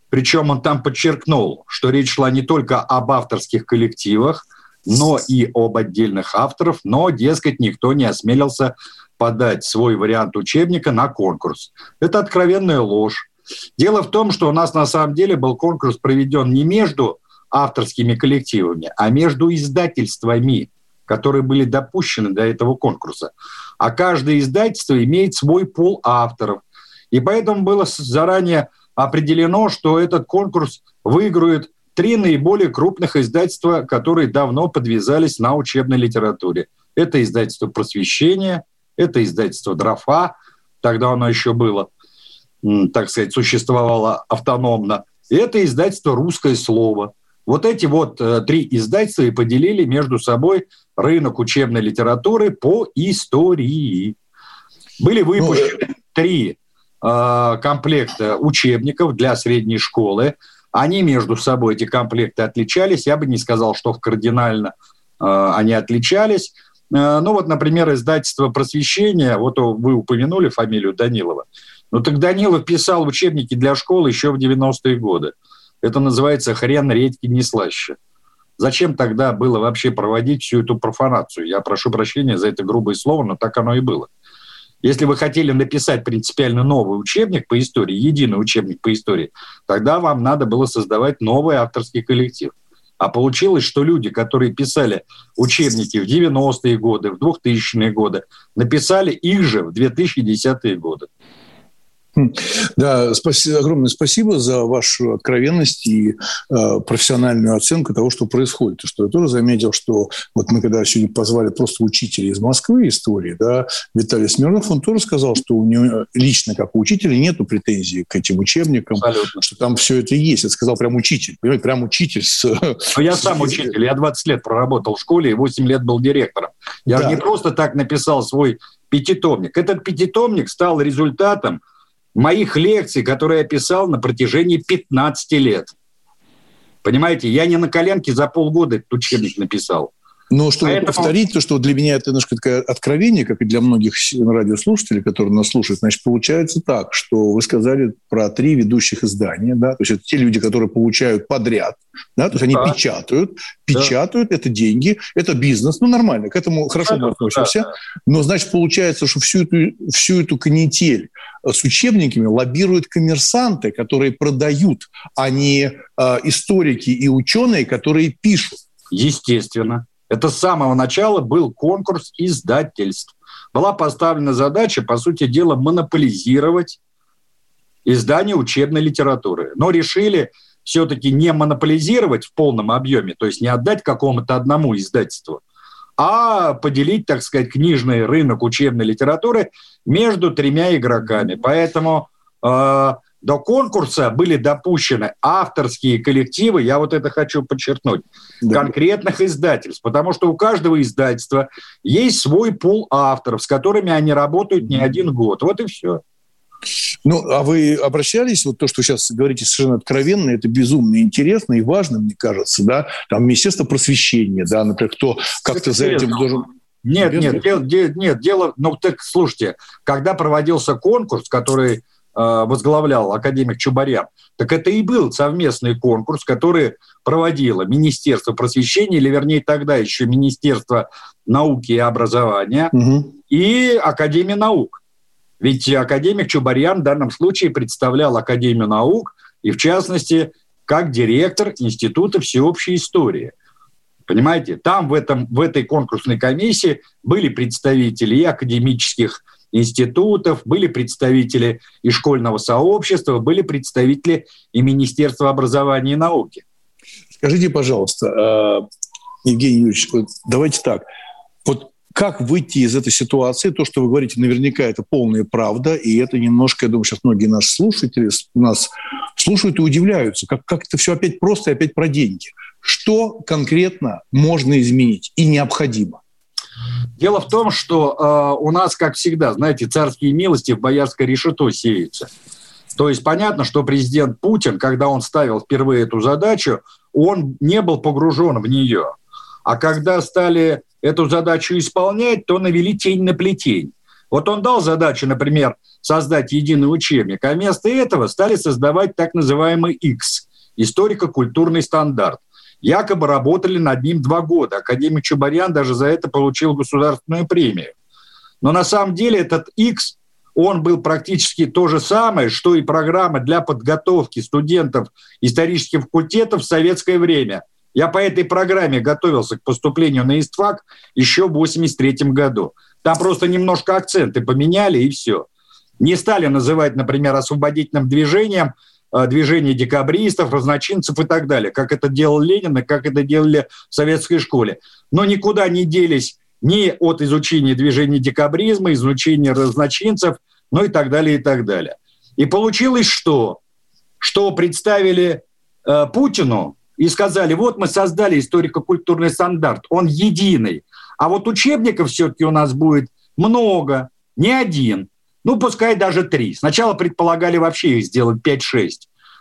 [0.09, 4.47] Причем он там подчеркнул, что речь шла не только об авторских коллективах,
[4.85, 8.75] но и об отдельных авторов, но, дескать, никто не осмелился
[9.17, 11.71] подать свой вариант учебника на конкурс.
[11.99, 13.29] Это откровенная ложь.
[13.77, 17.19] Дело в том, что у нас на самом деле был конкурс проведен не между
[17.49, 20.71] авторскими коллективами, а между издательствами,
[21.05, 23.31] которые были допущены до этого конкурса.
[23.77, 26.61] А каждое издательство имеет свой пол авторов.
[27.11, 34.67] И поэтому было заранее определено, что этот конкурс выиграют три наиболее крупных издательства, которые давно
[34.67, 36.67] подвязались на учебной литературе.
[36.93, 38.63] Это издательство «Просвещение»,
[38.97, 40.35] это издательство «Дрофа»,
[40.81, 41.89] тогда оно еще было,
[42.93, 45.05] так сказать, существовало автономно.
[45.29, 47.13] И это издательство «Русское слово».
[47.45, 54.15] Вот эти вот э, три издательства и поделили между собой рынок учебной литературы по истории.
[54.99, 56.57] Были ну, выпущены три
[57.03, 60.35] э, комплекта учебников для средней школы.
[60.77, 63.07] Они между собой, эти комплекты, отличались.
[63.07, 64.73] Я бы не сказал, что кардинально
[65.21, 66.53] э, они отличались.
[66.93, 71.45] Э, ну вот, например, издательство «Просвещение», вот вы упомянули фамилию Данилова.
[71.93, 75.31] Ну так Данилов писал учебники для школы еще в 90-е годы.
[75.81, 77.95] Это называется «Хрен редьки не слаще».
[78.57, 81.47] Зачем тогда было вообще проводить всю эту профанацию?
[81.47, 84.09] Я прошу прощения за это грубое слово, но так оно и было.
[84.81, 89.31] Если вы хотели написать принципиально новый учебник по истории, единый учебник по истории,
[89.65, 92.51] тогда вам надо было создавать новый авторский коллектив.
[92.97, 95.03] А получилось, что люди, которые писали
[95.35, 98.23] учебники в 90-е годы, в 2000-е годы,
[98.55, 101.07] написали их же в 2010-е годы.
[102.15, 102.33] Хм.
[102.77, 106.15] Да, спасибо, огромное спасибо за вашу откровенность и
[106.49, 108.83] э, профессиональную оценку того, что происходит.
[108.83, 112.87] И что я тоже заметил, что вот мы когда сегодня позвали просто учителя из Москвы
[112.87, 117.43] истории, да, Виталий Смирнов, он тоже сказал, что у него лично, как у учителя, нету
[117.43, 119.41] претензий к этим учебникам, Абсолютно.
[119.41, 120.45] что там все это есть.
[120.45, 122.23] Это сказал прям учитель, понимаете, прям учитель.
[122.23, 125.99] С, Но я сам учитель, я 20 лет проработал в школе и 8 лет был
[125.99, 126.51] директором.
[126.85, 127.09] Я да.
[127.09, 129.57] не просто так написал свой пятитомник.
[129.57, 131.61] Этот пятитомник стал результатом
[132.15, 135.67] моих лекций, которые я писал на протяжении 15 лет.
[136.81, 139.91] Понимаете, я не на коленке за полгода этот учебник написал.
[140.31, 140.87] Но чтобы Поэтому...
[140.87, 145.33] повторить то, что для меня это немножко такое откровение, как и для многих радиослушателей, которые
[145.33, 149.91] нас слушают, значит, получается так, что вы сказали про три ведущих издания, да, то есть
[149.91, 151.75] это те люди, которые получают подряд,
[152.17, 152.59] да, то есть да.
[152.59, 154.35] они печатают, печатают, да.
[154.35, 157.73] это деньги, это бизнес, ну, нормально, к этому хорошо мы относимся, да, да.
[158.07, 161.09] но, значит, получается, что всю эту, всю эту канитель
[161.45, 168.57] с учебниками лоббируют коммерсанты, которые продают, а не э, историки и ученые, которые пишут.
[168.89, 169.85] Естественно.
[170.09, 173.15] Это с самого начала был конкурс издательств.
[173.53, 176.79] Была поставлена задача, по сути дела, монополизировать
[177.85, 179.53] издания учебной литературы.
[179.55, 180.31] Но решили
[180.63, 185.41] все-таки не монополизировать в полном объеме, то есть не отдать какому-то одному издательству,
[185.95, 189.51] а поделить, так сказать, книжный рынок учебной литературы
[189.85, 191.35] между тремя игроками.
[191.35, 192.09] Поэтому
[192.43, 192.93] э,
[193.25, 198.03] до конкурса были допущены авторские коллективы, я вот это хочу подчеркнуть,
[198.39, 198.61] да.
[198.61, 201.49] конкретных издательств, потому что у каждого издательства
[201.81, 205.41] есть свой пул авторов, с которыми они работают не один год.
[205.41, 206.01] Вот и все.
[207.03, 211.61] Ну, а вы обращались, вот то, что сейчас говорите совершенно откровенно, это безумно интересно и
[211.61, 216.45] важно, мне кажется, да, там Министерство просвещения, да, например, кто как-то за этим должен...
[216.83, 221.81] Нет, нет, дел, де, нет, дело, ну так слушайте, когда проводился конкурс, который
[222.15, 224.05] возглавлял академик Чубарян,
[224.37, 230.89] так это и был совместный конкурс, который проводило Министерство просвещения, или вернее тогда еще Министерство
[231.25, 233.15] науки и образования угу.
[233.29, 234.81] и Академия наук.
[235.39, 240.31] Ведь академик Чубарьян в данном случае представлял Академию наук, и в частности,
[240.65, 243.33] как директор Института всеобщей истории.
[244.07, 249.23] Понимаете, там в, этом, в этой конкурсной комиссии были представители и академических
[249.55, 256.43] институтов, были представители и школьного сообщества, были представители и Министерства образования и науки.
[257.09, 259.89] Скажите, пожалуйста, э, Евгений Юрьевич,
[260.27, 260.83] давайте так.
[261.45, 263.51] Вот как выйти из этой ситуации?
[263.51, 267.27] То, что вы говорите, наверняка это полная правда, и это немножко, я думаю, сейчас многие
[267.27, 268.69] наши слушатели нас
[269.15, 272.27] слушают и удивляются, как, как это все опять просто и опять про деньги.
[272.59, 276.01] Что конкретно можно изменить и необходимо?
[276.97, 281.49] Дело в том, что э, у нас, как всегда, знаете, царские милости в боярское решето
[281.49, 282.09] сеются.
[282.77, 286.61] То есть понятно, что президент Путин, когда он ставил впервые эту задачу,
[286.93, 288.95] он не был погружен в нее.
[289.43, 293.73] А когда стали эту задачу исполнять, то навели тень на плетень.
[294.09, 299.73] Вот он дал задачу, например, создать единый учебник, а вместо этого стали создавать так называемый
[299.73, 302.19] X– историко-культурный стандарт.
[302.61, 304.57] Якобы работали над ним два года.
[304.57, 307.73] Академик Чубарьян даже за это получил государственную премию.
[308.41, 309.97] Но на самом деле этот X,
[310.33, 314.89] он был практически то же самое, что и программа для подготовки студентов
[315.21, 317.43] исторических факультетов в советское время–
[317.75, 320.63] я по этой программе готовился к поступлению на ИСТФАК
[320.95, 322.53] еще в 1983 году.
[322.81, 325.27] Там просто немножко акценты поменяли, и все.
[325.77, 328.53] Не стали называть, например, освободительным движением
[329.07, 333.75] движение декабристов, разночинцев и так далее, как это делал Ленин и как это делали в
[333.75, 334.59] советской школе.
[334.91, 340.17] Но никуда не делись ни от изучения движения декабризма, изучения разночинцев,
[340.51, 341.75] ну и так далее, и так далее.
[342.15, 343.39] И получилось что?
[343.97, 345.23] Что представили
[345.67, 350.63] э, Путину и сказали, вот мы создали историко-культурный стандарт, он единый.
[350.97, 354.89] А вот учебников все-таки у нас будет много, не один.
[355.25, 356.35] Ну, пускай даже три.
[356.35, 358.69] Сначала предполагали вообще их сделать 5-6,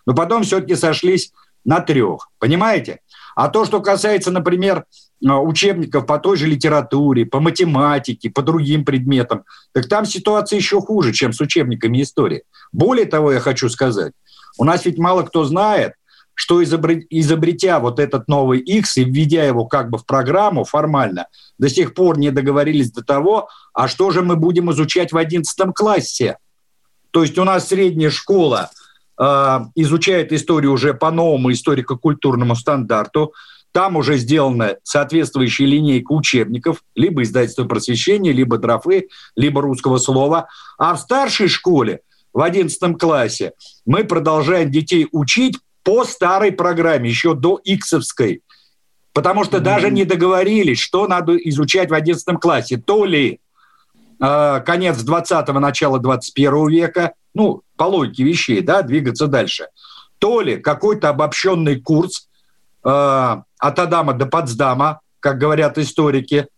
[0.06, 1.32] но потом все-таки сошлись
[1.64, 2.28] на трех.
[2.38, 3.00] Понимаете?
[3.34, 4.84] А то, что касается, например,
[5.26, 10.80] а, учебников по той же литературе, по математике, по другим предметам, так там ситуация еще
[10.80, 12.44] хуже, чем с учебниками истории.
[12.70, 14.12] Более того, я хочу сказать,
[14.58, 15.94] у нас ведь мало кто знает,
[16.34, 21.68] что изобретя вот этот новый X и введя его как бы в программу формально, до
[21.68, 26.38] сих пор не договорились до того, а что же мы будем изучать в 11 классе.
[27.10, 28.70] То есть у нас средняя школа
[29.18, 33.32] э, изучает историю уже по новому историко-культурному стандарту,
[33.74, 40.46] там уже сделана соответствующая линейка учебников, либо издательство просвещения, либо дрофы, либо русского слова.
[40.78, 42.00] А в старшей школе,
[42.32, 43.52] в 11 классе,
[43.84, 48.42] мы продолжаем детей учить по старой программе, еще до иксовской.
[49.12, 49.60] Потому что mm-hmm.
[49.60, 52.78] даже не договорились, что надо изучать в 11 классе.
[52.78, 53.38] То ли
[54.20, 59.68] э, конец 20-го, начало 21 века, ну, по логике вещей, да, двигаться дальше,
[60.18, 62.28] то ли какой-то обобщенный курс
[62.82, 66.48] э, от Адама до Потсдама, как говорят историки,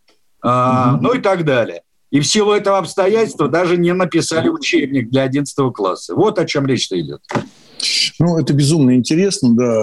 [0.43, 0.99] э, mm-hmm.
[1.01, 1.83] ну и так далее.
[2.11, 6.15] И в силу этого обстоятельства даже не написали учебник для 11 класса.
[6.15, 7.21] Вот о чем речь-то идет.
[8.19, 9.83] Ну, это безумно интересно, да.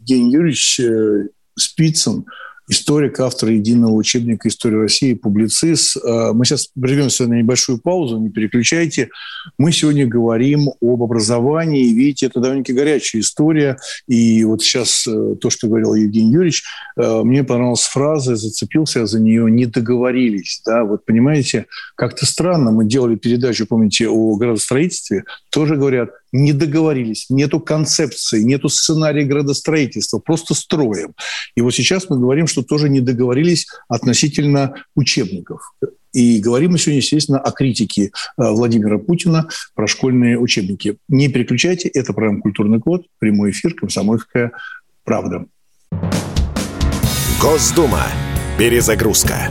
[0.00, 2.24] Евгений Юрьевич э, Спицын–
[2.70, 5.96] историк, автор единого учебника истории России, публицист.
[5.96, 9.10] Э, мы сейчас прервемся на небольшую паузу, не переключайте.
[9.58, 11.92] Мы сегодня говорим об образовании.
[11.92, 13.76] Видите, это довольно-таки горячая история.
[14.06, 16.62] И вот сейчас э, то, что говорил Евгений Юрьевич,
[16.96, 20.62] мне понравилась фраза, зацепился я за нее, не договорились.
[20.64, 20.84] Да?
[20.84, 22.70] Вот понимаете, как-то странно.
[22.70, 25.24] Мы делали передачу, помните, о градостроительстве.
[25.50, 31.14] Тоже говорят, не договорились, нету концепции, нету сценария градостроительства, просто строим.
[31.56, 35.74] И вот сейчас мы говорим, что тоже не договорились относительно учебников.
[36.12, 40.96] И говорим мы сегодня, естественно, о критике э, Владимира Путина про школьные учебники.
[41.08, 44.52] Не переключайте, это программа «Культурный код», прямой эфир «Комсомольская
[45.04, 45.46] правда».
[47.40, 48.06] Госдума.
[48.58, 49.50] Перезагрузка.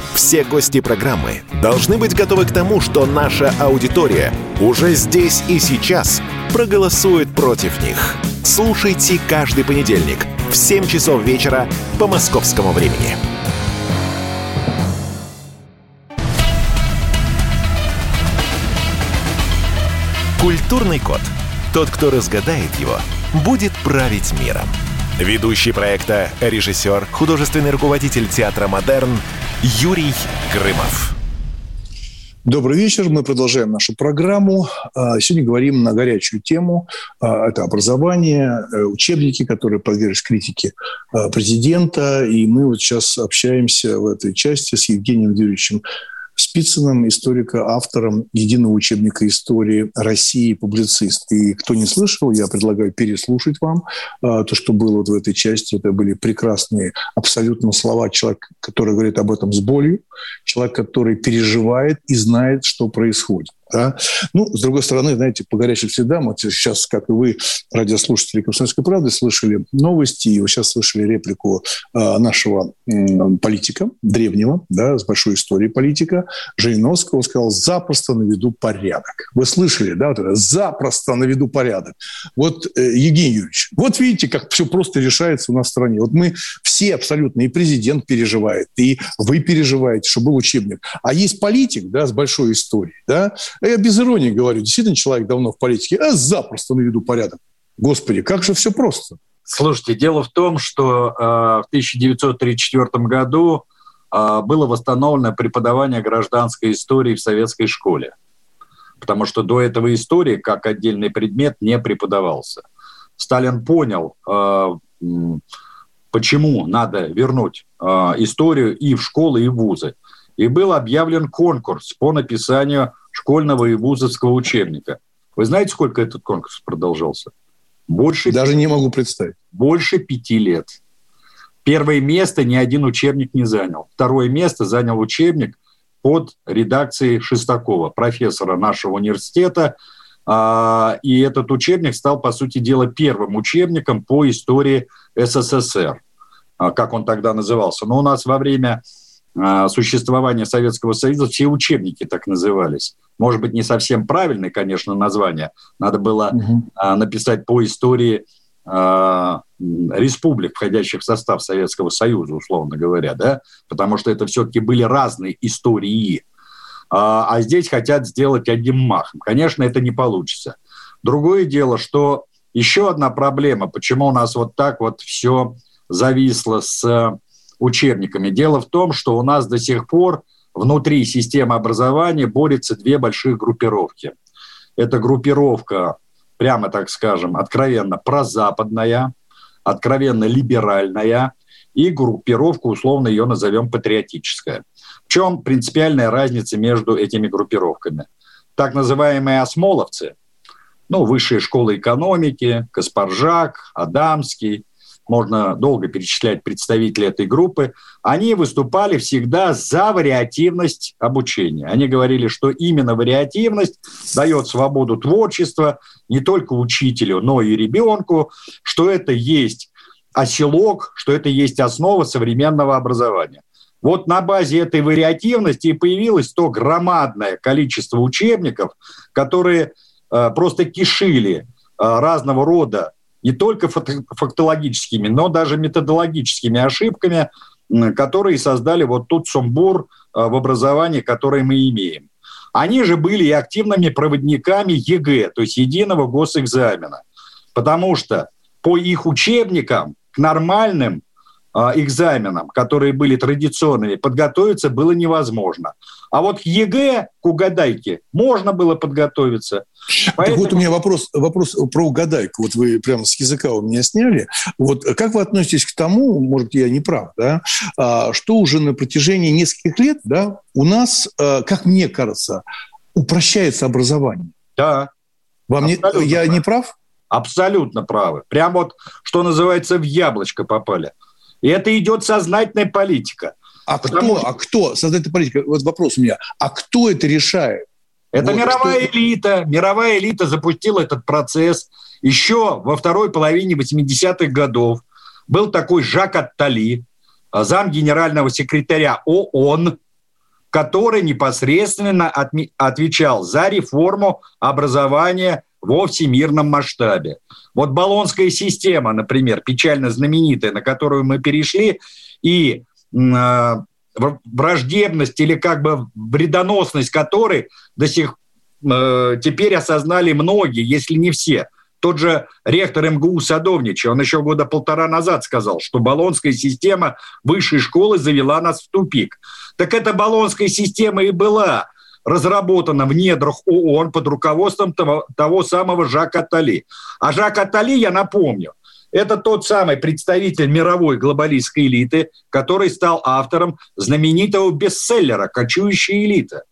[0.13, 6.21] Все гости программы должны быть готовы к тому, что наша аудитория уже здесь и сейчас
[6.51, 8.15] проголосует против них.
[8.43, 13.15] Слушайте каждый понедельник в 7 часов вечера по московскому времени.
[20.41, 21.21] Культурный код.
[21.73, 22.97] Тот, кто разгадает его,
[23.45, 24.67] будет править миром.
[25.19, 29.17] Ведущий проекта, режиссер, художественный руководитель театра «Модерн»
[29.63, 30.11] Юрий
[30.51, 31.13] Грымов.
[32.43, 33.09] Добрый вечер.
[33.09, 34.67] Мы продолжаем нашу программу.
[34.95, 36.87] А, сегодня говорим на горячую тему.
[37.19, 40.73] А, это образование, э, учебники, которые подверглись критике
[41.13, 42.25] а, президента.
[42.25, 45.83] И мы вот сейчас общаемся в этой части с Евгением Юрьевичем
[46.35, 51.31] Спицыным, историка, автором единого учебника истории России, публицист.
[51.31, 53.83] И кто не слышал, я предлагаю переслушать вам
[54.21, 55.75] а, то, что было вот в этой части.
[55.75, 60.01] Это были прекрасные абсолютно слова человека, который говорит об этом с болью,
[60.51, 63.51] человек, который переживает и знает, что происходит.
[63.71, 63.95] Да?
[64.33, 67.37] Ну, с другой стороны, знаете, по горячим следам, вот сейчас, как и вы,
[67.71, 72.91] радиослушатели «Комсомольской правды», слышали новости, и вы сейчас слышали реплику э, нашего э,
[73.41, 76.25] политика, древнего, да, с большой историей политика,
[76.57, 77.19] Жириновского.
[77.19, 79.31] Он сказал, запросто наведу порядок.
[79.33, 81.93] Вы слышали, да, вот это, запросто наведу порядок.
[82.35, 85.99] Вот, э, Евгений Юрьевич, вот видите, как все просто решается у нас в стране.
[86.01, 86.33] Вот мы
[86.63, 90.85] все абсолютно, и президент переживает, и вы переживаете, что был учебник.
[91.03, 95.51] А есть политик, да, с большой историей, да, я без иронии говорю, действительно человек давно
[95.51, 97.39] в политике, а запросто наведу порядок.
[97.77, 99.17] Господи, как же все просто.
[99.43, 103.63] Слушайте, дело в том, что э, в 1934 году
[104.13, 108.15] э, было восстановлено преподавание гражданской истории в советской школе.
[108.99, 112.61] Потому что до этого истории как отдельный предмет не преподавался.
[113.15, 114.69] Сталин понял, э,
[116.11, 117.85] почему надо вернуть э,
[118.17, 119.95] историю и в школы, и в вузы.
[120.41, 124.97] И был объявлен конкурс по написанию школьного и вузовского учебника.
[125.35, 127.29] Вы знаете, сколько этот конкурс продолжался?
[127.87, 129.35] Больше Даже не могу представить.
[129.51, 130.81] Больше пяти лет.
[131.61, 133.87] Первое место ни один учебник не занял.
[133.93, 135.59] Второе место занял учебник
[136.01, 139.75] под редакцией Шестакова, профессора нашего университета.
[140.25, 146.01] А, и этот учебник стал, по сути дела, первым учебником по истории СССР,
[146.57, 147.85] а, как он тогда назывался.
[147.85, 148.81] Но у нас во время
[149.69, 152.95] существования Советского Союза все учебники так назывались.
[153.17, 155.51] Может быть, не совсем правильное, конечно, название.
[155.79, 156.69] Надо было угу.
[156.95, 158.25] написать по истории
[158.63, 164.83] а, республик, входящих в состав Советского Союза, условно говоря, да, потому что это все-таки были
[164.83, 166.23] разные истории.
[166.89, 169.19] А, а здесь хотят сделать одним махом.
[169.19, 170.57] Конечно, это не получится.
[171.03, 175.55] Другое дело, что еще одна проблема, почему у нас вот так вот все
[175.89, 177.17] зависло с
[177.61, 178.31] учебниками.
[178.31, 183.37] Дело в том, что у нас до сих пор внутри системы образования борются две больших
[183.37, 184.13] группировки.
[184.75, 185.97] Это группировка,
[186.37, 189.13] прямо так скажем, откровенно прозападная,
[189.63, 191.33] откровенно либеральная,
[191.73, 194.63] и группировка, условно ее назовем, патриотическая.
[195.05, 198.07] В чем принципиальная разница между этими группировками?
[198.55, 200.15] Так называемые осмоловцы,
[200.89, 204.65] ну, высшая школа экономики, Каспаржак, Адамский,
[205.11, 211.67] можно долго перечислять представителей этой группы, они выступали всегда за вариативность обучения.
[211.67, 213.77] Они говорили, что именно вариативность
[214.15, 218.31] дает свободу творчества не только учителю, но и ребенку,
[218.63, 219.69] что это есть
[220.13, 223.41] оселок, что это есть основа современного образования.
[223.81, 228.71] Вот на базе этой вариативности и появилось то громадное количество учебников,
[229.11, 229.73] которые
[230.09, 231.43] э, просто кишили э,
[231.77, 232.93] разного рода
[233.23, 237.29] не только фактологическими, но даже методологическими ошибками,
[237.95, 242.09] которые создали вот тот сумбур э, в образовании, который мы имеем.
[242.53, 247.03] Они же были и активными проводниками ЕГЭ, то есть единого госэкзамена,
[247.53, 248.29] потому что
[248.61, 251.01] по их учебникам к нормальным
[251.53, 255.73] а, экзаменам, которые были традиционными, подготовиться было невозможно.
[256.11, 259.63] А вот к ЕГЭ, к угадайке, можно было подготовиться.
[260.17, 260.37] Поэтому...
[260.37, 262.43] Так вот у меня вопрос, вопрос про угадайку.
[262.43, 264.27] Вот вы прямо с языка у меня сняли.
[264.57, 267.41] Вот как вы относитесь к тому, может, я не прав, да,
[267.77, 272.43] а, что уже на протяжении нескольких лет да, у нас, а, как мне кажется,
[272.93, 274.31] упрощается образование?
[274.57, 274.89] Да.
[275.47, 276.77] Вам не, я не прав?
[277.07, 278.23] Абсолютно правы.
[278.27, 280.91] Прям вот, что называется, в яблочко попали.
[281.41, 283.35] И это идет сознательная политика.
[283.65, 284.27] А кто, что...
[284.27, 287.65] а кто, сознательная политика, вот вопрос у меня, а кто это решает?
[288.11, 288.97] Это вот, мировая что...
[288.97, 289.45] элита.
[289.45, 291.69] Мировая элита запустила этот процесс
[292.01, 294.81] еще во второй половине 80-х годов.
[295.27, 296.83] Был такой Жак Аттали,
[297.33, 299.79] зам генерального секретаря ООН,
[300.49, 302.11] который непосредственно
[302.57, 307.17] отвечал за реформу образования во всемирном масштабе.
[307.53, 311.79] Вот баллонская система, например, печально знаменитая, на которую мы перешли,
[312.21, 312.63] и э,
[313.93, 318.15] враждебность или как бы вредоносность которой до сих
[318.63, 321.47] э, теперь осознали многие, если не все.
[321.79, 327.57] Тот же ректор МГУ Садовничий, он еще года полтора назад сказал, что баллонская система высшей
[327.59, 329.19] школы завела нас в тупик.
[329.55, 331.69] Так эта баллонская система и была
[332.05, 336.65] разработана в недрах ООН под руководством того, того самого Жака Атали.
[336.99, 338.53] А Жак Атали, я напомню,
[338.91, 346.43] это тот самый представитель мировой глобалистской элиты, который стал автором знаменитого бестселлера «Кочующая элита».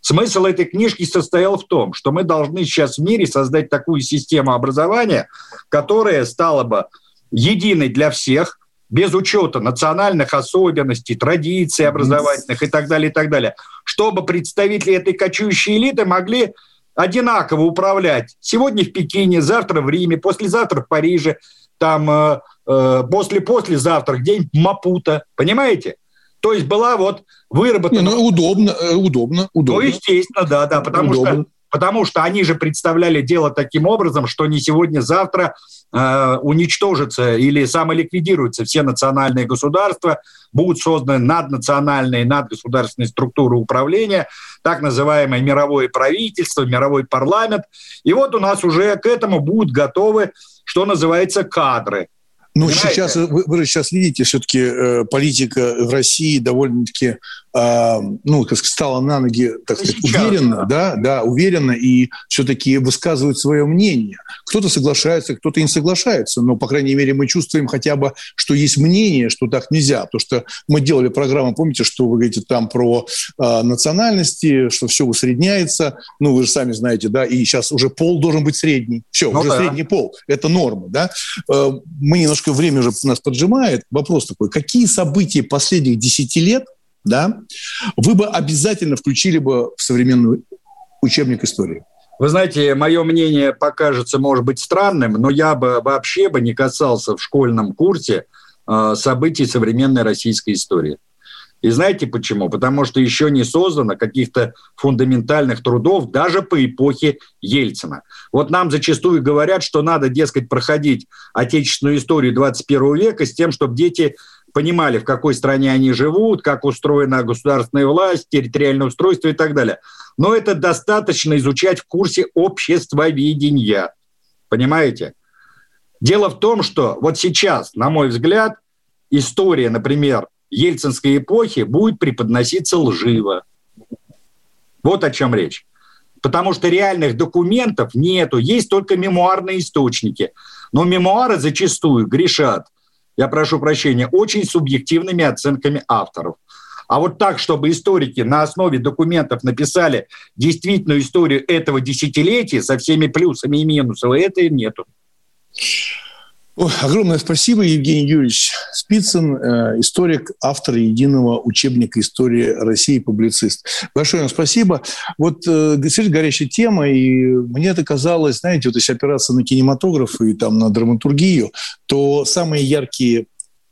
[0.00, 4.52] Смысл этой книжки состоял в том, что мы должны сейчас в мире создать такую систему
[4.52, 5.28] образования,
[5.68, 6.86] которая стала бы
[7.30, 8.58] единой для всех,
[8.90, 13.54] без учета национальных особенностей, традиций образовательных и так далее, и так далее,
[13.84, 16.52] чтобы представители этой кочующей элиты могли
[16.94, 21.38] одинаково управлять сегодня в Пекине, завтра в Риме, послезавтра в Париже,
[21.82, 25.96] там э, э, после-послезавтра где-нибудь Мапута, понимаете?
[26.38, 27.98] То есть была вот выработана...
[27.98, 29.82] Не, ну, удобно, э, удобно, удобно.
[29.82, 31.32] Ну, естественно, да, да, потому удобно.
[31.32, 35.54] что потому что они же представляли дело таким образом, что не сегодня-завтра
[35.90, 40.20] э, уничтожатся или самоликвидируются все национальные государства,
[40.52, 44.28] будут созданы наднациональные, надгосударственные структуры управления,
[44.60, 47.64] так называемое мировое правительство, мировой парламент.
[48.04, 50.32] И вот у нас уже к этому будут готовы,
[50.64, 52.08] что называется, кадры.
[52.54, 57.16] Ну, сейчас вы, вы сейчас видите, все-таки э, политика в России довольно-таки
[57.54, 60.94] ну, как стала на ноги, так сказать, Сейчас, уверенно, да.
[60.94, 64.16] да, да, уверенно и все-таки высказывают свое мнение.
[64.46, 68.78] Кто-то соглашается, кто-то не соглашается, но, по крайней мере, мы чувствуем хотя бы, что есть
[68.78, 70.04] мнение, что так нельзя.
[70.04, 73.06] Потому что мы делали программу, помните, что вы говорите там про
[73.38, 75.98] э, национальности, что все усредняется.
[76.20, 79.02] Ну, вы же сами знаете, да, и сейчас уже пол должен быть средний.
[79.10, 79.58] Все, ну, уже да.
[79.58, 80.14] средний пол.
[80.26, 81.10] Это норма, да.
[81.52, 83.82] Э, мы немножко время уже нас поджимает.
[83.90, 86.64] Вопрос такой, какие события последних 10 лет–
[87.04, 87.40] да,
[87.96, 90.44] вы бы обязательно включили бы в современный
[91.02, 91.84] учебник истории?
[92.18, 97.16] Вы знаете, мое мнение покажется, может быть, странным, но я бы вообще бы не касался
[97.16, 98.26] в школьном курсе
[98.68, 100.98] э, событий современной российской истории.
[101.62, 102.50] И знаете почему?
[102.50, 108.02] Потому что еще не создано каких-то фундаментальных трудов даже по эпохе Ельцина.
[108.32, 113.76] Вот нам зачастую говорят, что надо, дескать, проходить отечественную историю 21 века с тем, чтобы
[113.76, 114.16] дети
[114.52, 119.78] понимали, в какой стране они живут, как устроена государственная власть, территориальное устройство и так далее.
[120.16, 123.94] Но это достаточно изучать в курсе обществоведения.
[124.48, 125.14] Понимаете?
[126.00, 128.56] Дело в том, что вот сейчас, на мой взгляд,
[129.10, 133.44] история, например, ельцинской эпохи будет преподноситься лживо.
[134.82, 135.66] Вот о чем речь.
[136.20, 140.32] Потому что реальных документов нету, есть только мемуарные источники.
[140.72, 142.66] Но мемуары зачастую грешат–
[143.16, 146.36] я прошу прощения, очень субъективными оценками авторов.
[146.88, 153.06] А вот так, чтобы историки на основе документов написали действительную историю этого десятилетия со всеми
[153.06, 154.84] плюсами и минусами, этого нету.
[156.54, 163.66] Ой, огромное спасибо, Евгений Юрьевич Спицын, э, историк, автор единого учебника истории России, публицист.
[163.94, 164.82] Большое вам спасибо.
[165.16, 170.20] Вот э, действительно горячая тема, и мне это казалось, знаете, вот если опираться на кинематограф
[170.20, 171.52] и там на драматургию,
[171.86, 173.24] то самые яркие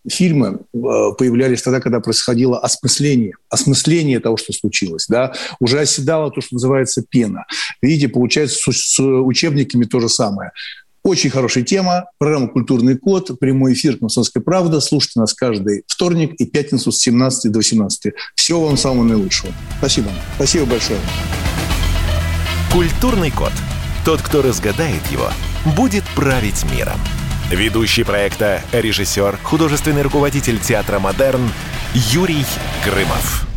[0.09, 0.79] фильмы э,
[1.19, 5.07] появлялись тогда, когда происходило осмысление, осмысление того, что случилось.
[5.07, 5.35] Да?
[5.61, 7.45] Уже оседало то, что называется пена.
[7.83, 10.53] Видите, получается с учебниками то же самое.
[11.03, 12.05] Очень хорошая тема.
[12.19, 13.39] Программа «Культурный код».
[13.41, 14.81] Прямой эфир «Комсомольская правда».
[14.81, 18.13] Слушайте нас каждый вторник и пятницу с 17 до 18.
[18.35, 19.53] Всего вам самого наилучшего.
[19.79, 20.11] Спасибо.
[20.37, 21.01] Спасибо большое.
[22.71, 23.53] «Культурный код».
[24.05, 25.31] Тот, кто разгадает его,
[25.77, 26.99] будет править миром.
[27.51, 31.51] Ведущий проекта, режиссер, художественный руководитель театра «Модерн»
[31.95, 32.47] Юрий
[32.85, 33.50] Грымов.